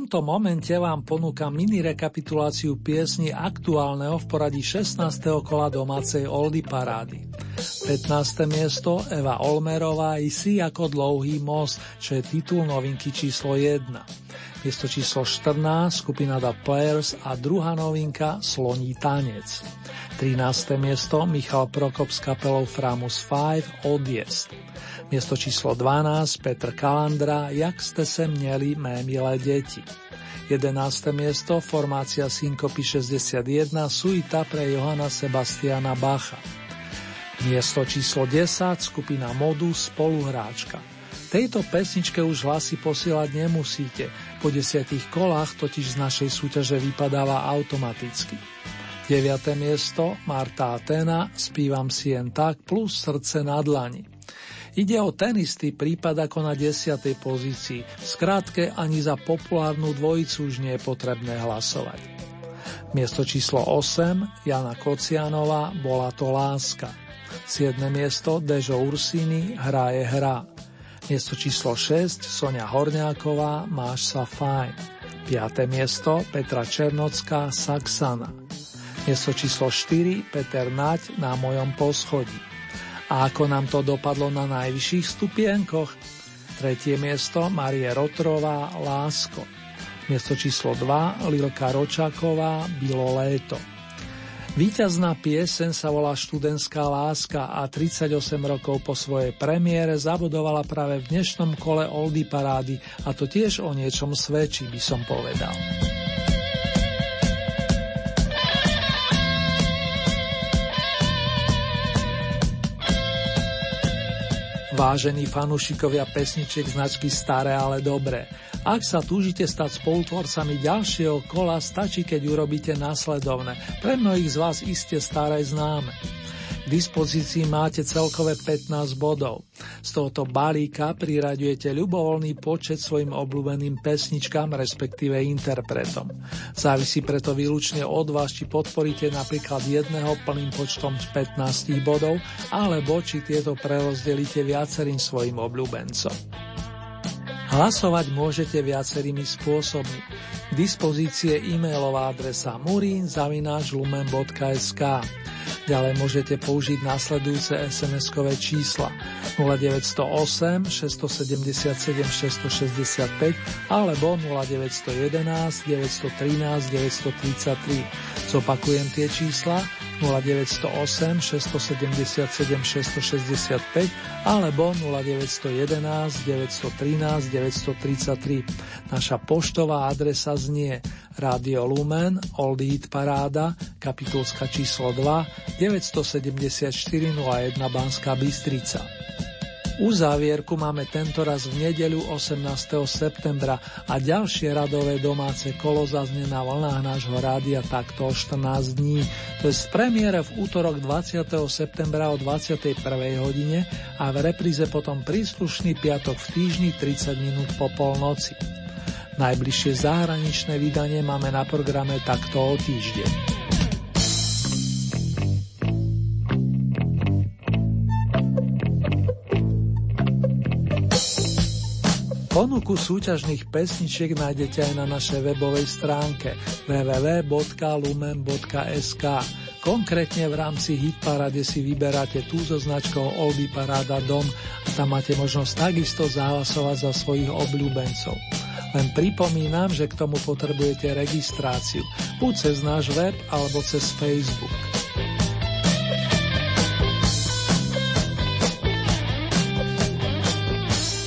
Tomto 0.06 0.22
momente 0.22 0.70
vám 0.70 1.02
ponúkam 1.02 1.50
mini 1.50 1.82
rekapituláciu 1.82 2.78
piesni 2.78 3.34
aktuálneho 3.34 4.22
v 4.22 4.26
poradí 4.30 4.62
16. 4.62 5.02
kola 5.42 5.66
domácej 5.66 6.30
Oldy 6.30 6.62
parády. 6.62 7.26
15. 7.58 8.06
miesto 8.46 9.02
Eva 9.10 9.42
Olmerová 9.42 10.22
i 10.22 10.30
Si 10.30 10.62
ako 10.62 10.86
dlouhý 10.86 11.42
most, 11.42 11.82
čo 11.98 12.14
je 12.14 12.22
titul 12.22 12.62
novinky 12.70 13.10
číslo 13.10 13.58
1. 13.58 13.82
Miesto 14.62 14.86
číslo 14.86 15.26
14 15.26 15.58
skupina 15.90 16.38
The 16.38 16.54
Players 16.62 17.18
a 17.26 17.34
druhá 17.34 17.74
novinka 17.74 18.38
Sloní 18.38 18.94
tanec. 18.94 19.75
13. 20.16 20.80
miesto 20.80 21.28
Michal 21.28 21.68
Prokop 21.68 22.08
s 22.08 22.24
kapelou 22.24 22.64
Framus 22.64 23.20
5 23.28 23.84
Odjezd. 23.84 24.48
Miesto 25.12 25.36
číslo 25.36 25.76
12 25.76 26.40
Petr 26.40 26.72
Kalandra 26.72 27.52
Jak 27.52 27.76
ste 27.84 28.08
se 28.08 28.24
měli 28.24 28.80
mé 28.80 29.04
milé 29.04 29.36
deti. 29.36 29.84
11. 30.48 31.12
miesto 31.12 31.60
formácia 31.60 32.32
Synkopy 32.32 32.80
61 32.80 33.92
Suita 33.92 34.48
pre 34.48 34.72
Johana 34.72 35.12
Sebastiana 35.12 35.92
Bacha. 35.92 36.40
Miesto 37.44 37.84
číslo 37.84 38.24
10 38.24 38.80
skupina 38.80 39.36
Modus 39.36 39.92
spoluhráčka. 39.92 40.80
Tejto 41.28 41.60
pesničke 41.60 42.24
už 42.24 42.48
hlasy 42.48 42.80
posielať 42.80 43.36
nemusíte, 43.36 44.08
po 44.40 44.48
desiatich 44.48 45.04
kolách 45.12 45.60
totiž 45.60 45.92
z 45.92 45.96
našej 46.00 46.28
súťaže 46.32 46.80
vypadáva 46.80 47.44
automaticky. 47.52 48.40
9. 49.06 49.54
miesto 49.54 50.18
Marta 50.26 50.74
Atena 50.74 51.30
Spívam 51.38 51.86
si 51.94 52.10
jen 52.10 52.34
tak 52.34 52.66
plus 52.66 52.98
srdce 52.98 53.46
na 53.46 53.62
dlani. 53.62 54.02
Ide 54.74 54.98
o 54.98 55.14
ten 55.14 55.38
istý 55.38 55.70
prípad 55.70 56.26
ako 56.26 56.42
na 56.42 56.58
desiatej 56.58 57.14
pozícii. 57.22 57.86
Skrátke 58.02 58.74
ani 58.74 58.98
za 58.98 59.14
populárnu 59.14 59.94
dvojicu 59.94 60.50
už 60.50 60.58
nie 60.58 60.74
je 60.74 60.82
potrebné 60.82 61.38
hlasovať. 61.38 62.02
Miesto 62.98 63.22
číslo 63.22 63.62
8 63.62 64.42
Jana 64.42 64.74
Kocianová 64.74 65.70
Bola 65.86 66.10
to 66.10 66.34
láska. 66.34 66.90
7. 67.46 67.78
miesto 67.94 68.42
Dežo 68.42 68.82
Ursini 68.82 69.54
Hra 69.54 69.94
je 69.94 70.02
hra. 70.02 70.50
Miesto 71.06 71.38
číslo 71.38 71.78
6 71.78 72.26
Sonia 72.26 72.66
Horňáková 72.66 73.70
Máš 73.70 74.18
sa 74.18 74.26
fajn. 74.26 74.74
5. 75.30 75.62
miesto 75.70 76.26
Petra 76.34 76.66
Černocká 76.66 77.54
Saxana. 77.54 78.45
Miesto 79.06 79.30
číslo 79.30 79.70
4 79.70 80.34
Peter 80.34 80.66
Nať 80.66 81.14
na 81.14 81.38
mojom 81.38 81.78
poschodí. 81.78 82.34
A 83.06 83.30
ako 83.30 83.46
nám 83.46 83.70
to 83.70 83.86
dopadlo 83.86 84.34
na 84.34 84.50
najvyšších 84.50 85.06
stupienkoch? 85.06 85.94
Tretie 86.58 86.98
miesto 86.98 87.46
Marie 87.46 87.86
Rotrová 87.94 88.74
Lásko. 88.74 89.46
Miesto 90.10 90.34
číslo 90.34 90.74
2 90.74 91.30
Lilka 91.30 91.70
Ročaková 91.70 92.66
Bilo 92.82 93.14
léto. 93.14 93.54
Výťazná 94.58 95.14
piesen 95.22 95.70
sa 95.70 95.92
volá 95.94 96.16
Študentská 96.16 96.82
láska 96.90 97.46
a 97.46 97.68
38 97.70 98.10
rokov 98.42 98.82
po 98.82 98.98
svojej 98.98 99.36
premiére 99.36 99.94
zabudovala 99.94 100.66
práve 100.66 100.98
v 101.04 101.14
dnešnom 101.14 101.54
kole 101.62 101.86
Oldy 101.86 102.26
Parády 102.26 102.80
a 103.06 103.14
to 103.14 103.30
tiež 103.30 103.62
o 103.62 103.70
niečom 103.70 104.18
svedčí, 104.18 104.66
by 104.66 104.80
som 104.82 104.98
povedal. 105.06 105.54
Vážení 114.76 115.24
fanúšikovia 115.24 116.04
pesničiek 116.04 116.68
značky 116.68 117.08
Staré, 117.08 117.56
ale 117.56 117.80
dobré. 117.80 118.28
Ak 118.60 118.84
sa 118.84 119.00
túžite 119.00 119.48
stať 119.48 119.80
spolutvorcami 119.80 120.60
ďalšieho 120.60 121.24
kola, 121.24 121.56
stačí, 121.64 122.04
keď 122.04 122.20
urobíte 122.28 122.76
následovné. 122.76 123.56
Pre 123.80 123.96
mnohých 123.96 124.28
z 124.28 124.36
vás 124.36 124.56
iste 124.60 125.00
staré 125.00 125.40
známe. 125.40 125.96
K 126.66 126.74
dispozícii 126.74 127.46
máte 127.46 127.86
celkové 127.86 128.34
15 128.34 128.98
bodov. 128.98 129.46
Z 129.86 129.94
tohoto 129.94 130.26
balíka 130.26 130.98
priraďujete 130.98 131.70
ľubovoľný 131.70 132.34
počet 132.42 132.82
svojim 132.82 133.14
obľúbeným 133.14 133.78
pesničkám, 133.78 134.50
respektíve 134.50 135.14
interpretom. 135.14 136.10
Závisí 136.58 137.06
preto 137.06 137.38
výlučne 137.38 137.86
od 137.86 138.10
vás, 138.10 138.34
či 138.34 138.50
podporíte 138.50 139.14
napríklad 139.14 139.62
jedného 139.62 140.18
plným 140.26 140.50
počtom 140.58 140.98
z 140.98 141.06
15 141.38 141.86
bodov, 141.86 142.18
alebo 142.50 142.98
či 142.98 143.22
tieto 143.22 143.54
prerozdelíte 143.54 144.42
viacerým 144.42 144.98
svojim 144.98 145.38
obľúbencom. 145.38 146.14
Hlasovať 147.54 148.10
môžete 148.10 148.58
viacerými 148.58 149.22
spôsobmi. 149.22 150.02
Dispozície 150.56 151.36
e-mailová 151.52 152.16
adresa 152.16 152.56
murin.lumen.sk 152.64 154.82
Ďalej 155.66 155.98
môžete 155.98 156.38
použiť 156.38 156.78
následujúce 156.86 157.58
SMS-kové 157.58 158.38
čísla 158.38 158.86
0908 159.34 160.70
677 160.70 162.06
665 162.06 163.34
alebo 163.66 164.14
0911 164.16 165.66
913 165.66 166.70
933. 166.70 167.82
Zopakujem 168.30 168.86
tie 168.94 169.10
čísla 169.10 169.58
0908 169.98 171.18
677 171.18 172.30
665 172.62 173.90
alebo 174.22 174.70
0911 174.70 176.30
913 176.30 177.26
933. 177.34 178.46
Naša 178.94 179.18
poštová 179.18 179.90
adresa 179.90 180.38
znie 180.46 180.78
Radio 181.18 181.66
Lumen, 181.66 182.22
Old 182.38 182.62
Hit 182.62 182.86
Paráda, 182.86 183.58
kapitulska 183.82 184.46
číslo 184.46 184.94
2, 184.94 185.58
974 185.58 186.70
01 186.70 187.58
Banská 187.74 188.14
Bystrica. 188.14 188.86
Uzávierku 189.76 190.56
máme 190.56 190.88
tento 190.88 191.20
raz 191.20 191.44
v 191.44 191.68
nedeľu 191.68 192.08
18. 192.08 192.40
septembra 192.88 193.60
a 193.84 194.00
ďalšie 194.00 194.56
radové 194.56 194.96
domáce 194.96 195.52
kolo 195.60 195.84
zaznie 195.84 196.24
na 196.32 196.40
vlnách 196.40 196.80
nášho 196.80 197.12
rádia 197.20 197.60
takto 197.60 198.08
o 198.08 198.12
14 198.16 198.72
dní. 198.72 199.04
To 199.44 199.52
je 199.52 199.54
v 199.56 199.68
premiére 199.68 200.24
v 200.24 200.48
útorok 200.48 200.80
20. 200.80 201.28
septembra 201.52 202.08
o 202.08 202.16
21. 202.16 202.72
hodine 203.20 203.68
a 204.00 204.08
v 204.16 204.32
repríze 204.32 204.64
potom 204.64 205.04
príslušný 205.04 205.76
piatok 205.76 206.16
v 206.16 206.28
týždni 206.32 206.70
30 206.72 207.20
minút 207.20 207.48
po 207.60 207.68
polnoci. 207.76 208.32
Najbližšie 209.16 209.72
zahraničné 209.80 210.60
vydanie 210.60 211.00
máme 211.00 211.32
na 211.32 211.48
programe 211.48 211.96
takto 212.04 212.36
o 212.36 212.54
týždeň. 212.60 213.36
Ponuku 222.36 222.76
súťažných 222.76 223.48
pesničiek 223.48 224.12
nájdete 224.12 224.60
aj 224.60 224.72
na 224.76 224.84
našej 224.84 225.24
webovej 225.24 225.64
stránke 225.64 226.36
www.lumen.sk. 226.68 227.44
Konkrétne 229.64 230.28
v 230.28 230.34
rámci 230.36 230.76
Hitparade 230.76 231.40
si 231.40 231.64
vyberáte 231.64 232.28
tú 232.28 232.36
so 232.44 232.60
značkou 232.60 233.16
Oldy 233.24 233.48
Paráda 233.48 234.04
Dom 234.04 234.28
a 234.28 234.68
tam 234.76 234.92
máte 234.92 235.16
možnosť 235.16 235.72
takisto 235.72 236.04
zahlasovať 236.04 236.76
za 236.84 236.92
svojich 236.92 237.32
obľúbencov. 237.32 238.20
Len 238.76 238.92
pripomínam, 238.92 239.72
že 239.72 239.88
k 239.88 239.96
tomu 239.96 240.20
potrebujete 240.20 240.92
registráciu, 240.92 241.80
buď 242.20 242.32
cez 242.36 242.60
náš 242.60 242.92
web 242.92 243.16
alebo 243.32 243.64
cez 243.64 243.88
Facebook. 243.96 244.52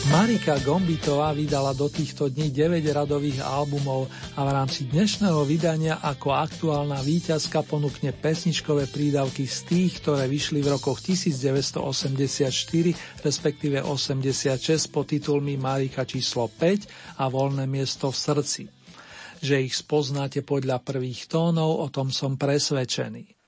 Marika 0.09 0.57
Gombitová 0.65 1.37
vydala 1.37 1.77
do 1.77 1.85
týchto 1.85 2.33
dní 2.33 2.49
9 2.49 2.81
radových 2.81 3.45
albumov 3.45 4.09
a 4.33 4.41
v 4.41 4.49
rámci 4.57 4.89
dnešného 4.89 5.45
vydania 5.45 6.01
ako 6.01 6.33
aktuálna 6.33 6.97
výťazka 7.05 7.61
ponúkne 7.61 8.09
pesničkové 8.17 8.89
prídavky 8.89 9.45
z 9.45 9.69
tých, 9.69 10.01
ktoré 10.01 10.25
vyšli 10.25 10.65
v 10.65 10.73
rokoch 10.73 10.97
1984, 11.05 13.21
respektíve 13.21 13.85
86 13.85 14.89
pod 14.89 15.13
titulmi 15.13 15.61
Marika 15.61 16.09
číslo 16.09 16.49
5 16.49 17.21
a 17.21 17.29
Voľné 17.29 17.69
miesto 17.69 18.09
v 18.09 18.17
srdci. 18.17 18.61
Že 19.45 19.61
ich 19.61 19.77
spoznáte 19.77 20.41
podľa 20.41 20.81
prvých 20.81 21.29
tónov, 21.29 21.85
o 21.85 21.87
tom 21.93 22.09
som 22.09 22.33
presvedčený. 22.33 23.38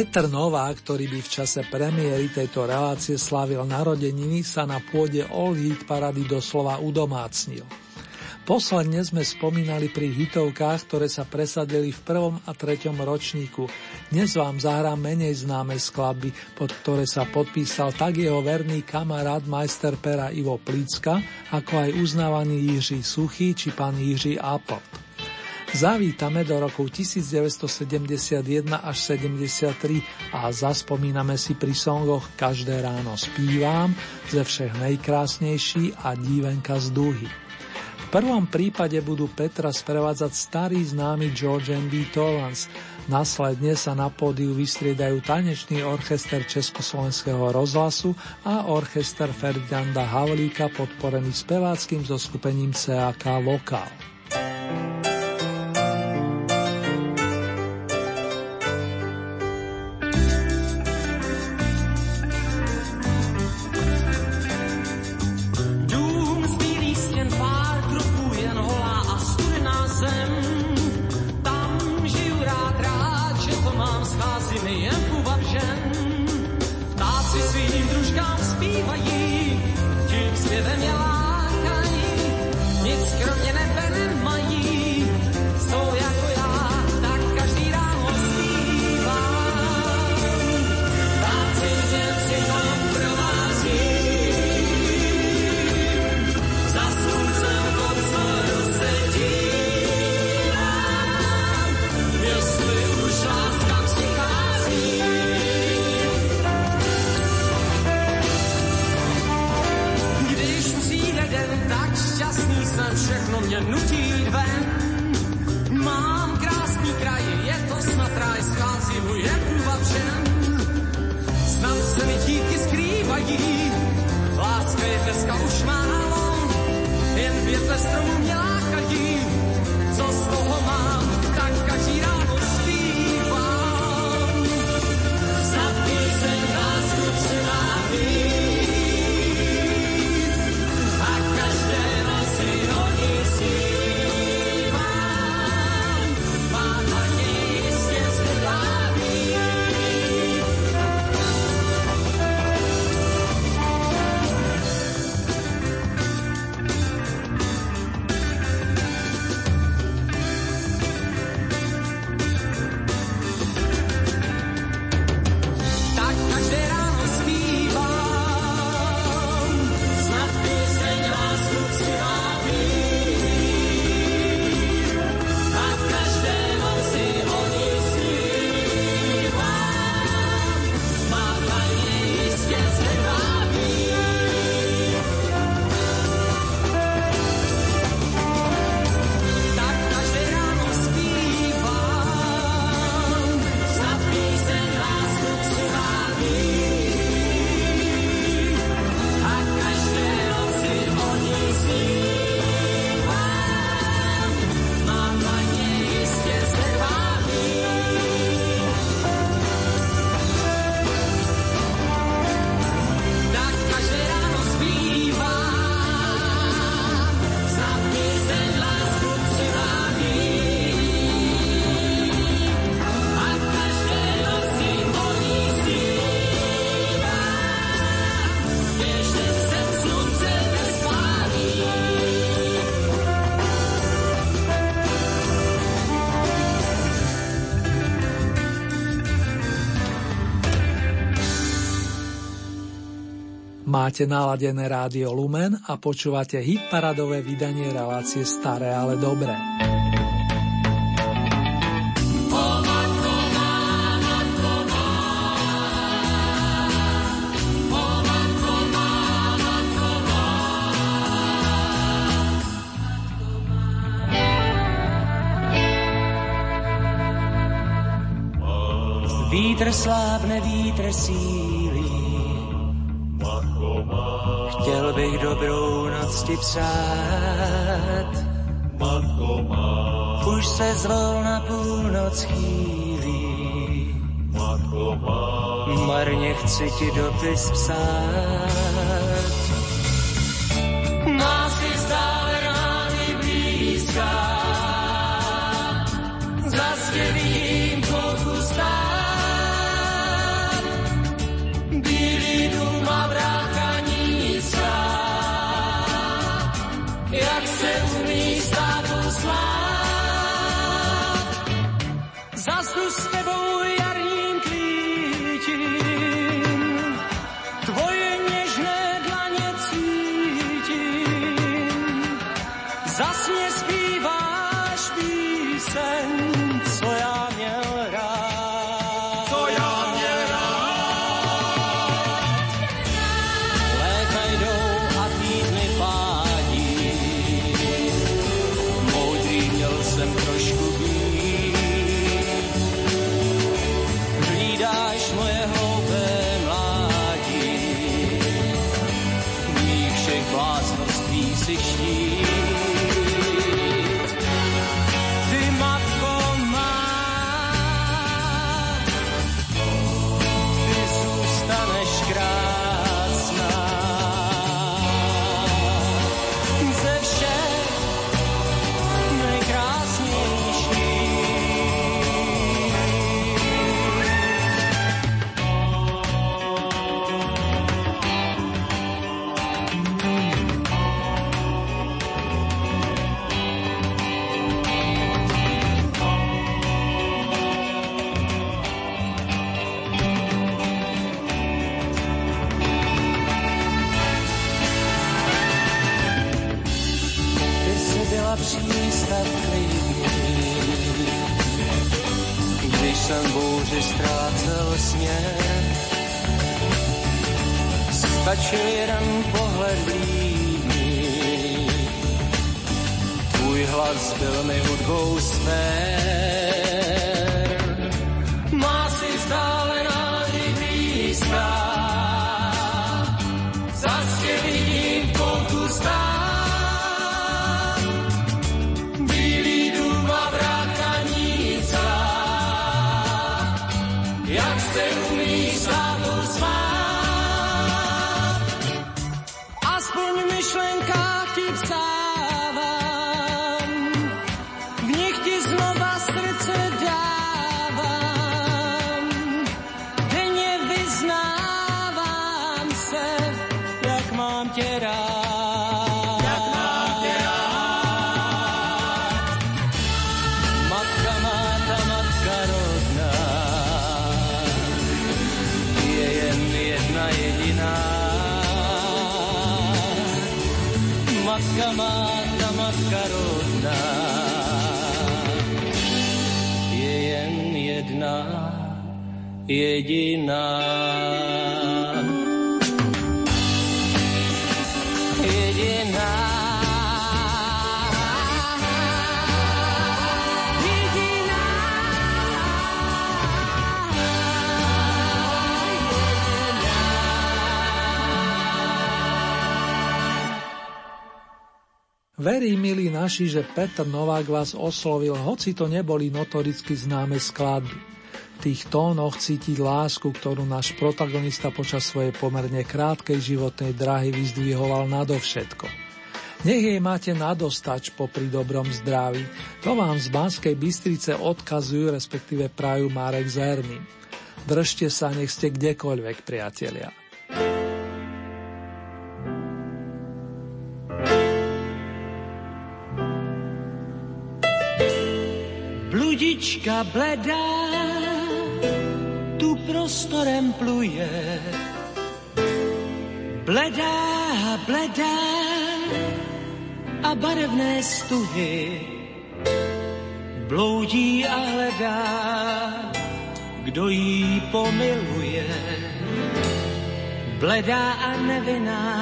Peter 0.00 0.32
Novák, 0.32 0.80
ktorý 0.80 1.12
by 1.12 1.20
v 1.20 1.28
čase 1.28 1.60
premiéry 1.68 2.32
tejto 2.32 2.64
relácie 2.64 3.20
slavil 3.20 3.68
narodeniny, 3.68 4.40
sa 4.40 4.64
na 4.64 4.80
pôde 4.80 5.20
All 5.28 5.52
Hit 5.52 5.84
parady 5.84 6.24
doslova 6.24 6.80
udomácnil. 6.80 7.68
Posledne 8.48 9.04
sme 9.04 9.20
spomínali 9.20 9.92
pri 9.92 10.08
hitovkách, 10.08 10.88
ktoré 10.88 11.04
sa 11.04 11.28
presadili 11.28 11.92
v 11.92 12.00
prvom 12.00 12.40
a 12.48 12.56
treťom 12.56 12.96
ročníku. 12.96 13.68
Dnes 14.08 14.40
vám 14.40 14.56
zahrám 14.56 14.96
menej 14.96 15.44
známe 15.44 15.76
skladby, 15.76 16.32
pod 16.56 16.72
ktoré 16.80 17.04
sa 17.04 17.28
podpísal 17.28 17.92
tak 17.92 18.16
jeho 18.16 18.40
verný 18.40 18.80
kamarát 18.80 19.44
majster 19.44 20.00
pera 20.00 20.32
Ivo 20.32 20.56
Plícka, 20.56 21.20
ako 21.52 21.76
aj 21.76 21.90
uznávaný 21.92 22.72
Jiří 22.72 23.04
Suchý 23.04 23.52
či 23.52 23.68
pán 23.76 24.00
Jiří 24.00 24.40
Apelt. 24.40 25.09
Zavítame 25.70 26.42
do 26.42 26.58
rokov 26.58 26.90
1971 26.90 28.42
až 28.82 28.96
73 29.14 30.34
a 30.34 30.50
zaspomíname 30.50 31.38
si 31.38 31.54
pri 31.54 31.70
songoch 31.78 32.26
Každé 32.34 32.82
ráno 32.82 33.14
spívam, 33.14 33.94
ze 34.26 34.42
všech 34.42 34.82
najkrásnejší 34.82 35.94
a 36.02 36.18
Dívenka 36.18 36.74
z 36.74 36.90
duhy. 36.90 37.28
V 38.00 38.06
prvom 38.10 38.50
prípade 38.50 38.98
budú 38.98 39.30
Petra 39.30 39.70
sprevádzať 39.70 40.32
starý 40.34 40.82
známy 40.82 41.30
George 41.30 41.70
and 41.70 41.86
B. 41.86 42.02
Torrance. 42.10 42.66
Následne 43.06 43.78
sa 43.78 43.94
na 43.94 44.10
pódiu 44.10 44.50
vystriedajú 44.58 45.22
tanečný 45.22 45.86
orchester 45.86 46.42
Československého 46.50 47.54
rozhlasu 47.54 48.18
a 48.42 48.66
orchester 48.66 49.30
Ferdinanda 49.30 50.02
Havlíka 50.02 50.66
podporený 50.74 51.30
speváckým 51.30 52.02
zoskupením 52.02 52.74
CAK 52.74 53.38
Lokál. 53.38 53.86
Máte 243.90 244.06
naladené 244.06 244.70
rádio 244.70 245.10
Lumen 245.10 245.66
a 245.66 245.74
počúvate 245.74 246.38
hit 246.38 246.62
paradové 246.70 247.26
vydanie 247.26 247.74
relácie 247.74 248.22
Staré, 248.22 248.70
ale 248.70 248.94
dobré. 248.94 249.34
Vítr 269.30 269.74
slábne, 269.74 270.38
vítr 270.46 270.94
sílí, 270.94 271.79
ti 276.30 276.36
přát. 276.36 278.10
Matko 278.78 279.42
má. 279.48 280.26
Už 280.26 280.46
se 280.46 280.74
zvolna 280.74 281.40
půlnoc 281.40 282.22
chýlí. 282.22 283.94
Matko 284.38 284.96
má. 285.00 285.66
Marně 285.86 286.34
chci 286.34 286.70
ti 286.78 286.90
dopis 286.90 287.50
psát. 287.50 289.09
verí, 502.50 502.58
milí 502.58 502.86
naši, 502.90 503.30
že 503.30 503.46
Petr 503.46 503.86
Novák 503.86 504.26
vás 504.26 504.58
oslovil, 504.58 505.14
hoci 505.14 505.54
to 505.54 505.70
neboli 505.70 506.10
notoricky 506.10 506.74
známe 506.74 507.22
skladby. 507.22 507.78
V 508.10 508.50
tých 508.50 508.66
tónoch 508.66 509.22
cítiť 509.22 509.62
lásku, 509.62 510.10
ktorú 510.10 510.42
náš 510.48 510.74
protagonista 510.74 511.54
počas 511.54 511.86
svojej 511.86 512.10
pomerne 512.10 512.66
krátkej 512.66 513.22
životnej 513.22 513.76
drahy 513.76 514.10
vyzdvihoval 514.10 514.90
nadovšetko. 514.90 515.68
Nech 516.42 516.64
jej 516.64 516.80
máte 516.82 517.14
nadostač 517.14 517.92
popri 517.94 518.26
dobrom 518.32 518.66
zdraví. 518.66 519.22
To 519.62 519.76
vám 519.76 520.00
z 520.00 520.08
Banskej 520.10 520.56
Bystrice 520.56 521.14
odkazujú, 521.14 521.94
respektíve 521.94 522.50
prajú 522.50 522.90
Marek 522.90 523.28
Zerný. 523.30 523.78
Držte 524.48 524.88
sa, 524.90 525.12
nech 525.14 525.30
ste 525.30 525.52
kdekoľvek, 525.52 526.24
priatelia. 526.26 526.90
Ulička 536.40 536.88
bledá 536.88 537.52
tu 539.36 539.60
prostorem 539.68 540.56
pluje. 540.56 541.12
Bledá, 543.44 544.56
bledá 544.64 545.20
a 547.04 547.12
barevné 547.12 547.84
stuhy 547.84 548.80
bloudí 550.48 551.28
a 551.28 551.36
hledá, 551.36 552.00
kdo 553.68 553.92
jí 553.92 554.40
pomiluje. 554.48 555.44
Bledá 557.36 557.92
a 557.92 558.16
nevinná 558.16 558.96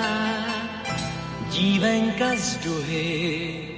dívenka 1.54 2.34
z 2.34 2.56
duhy 2.66 3.77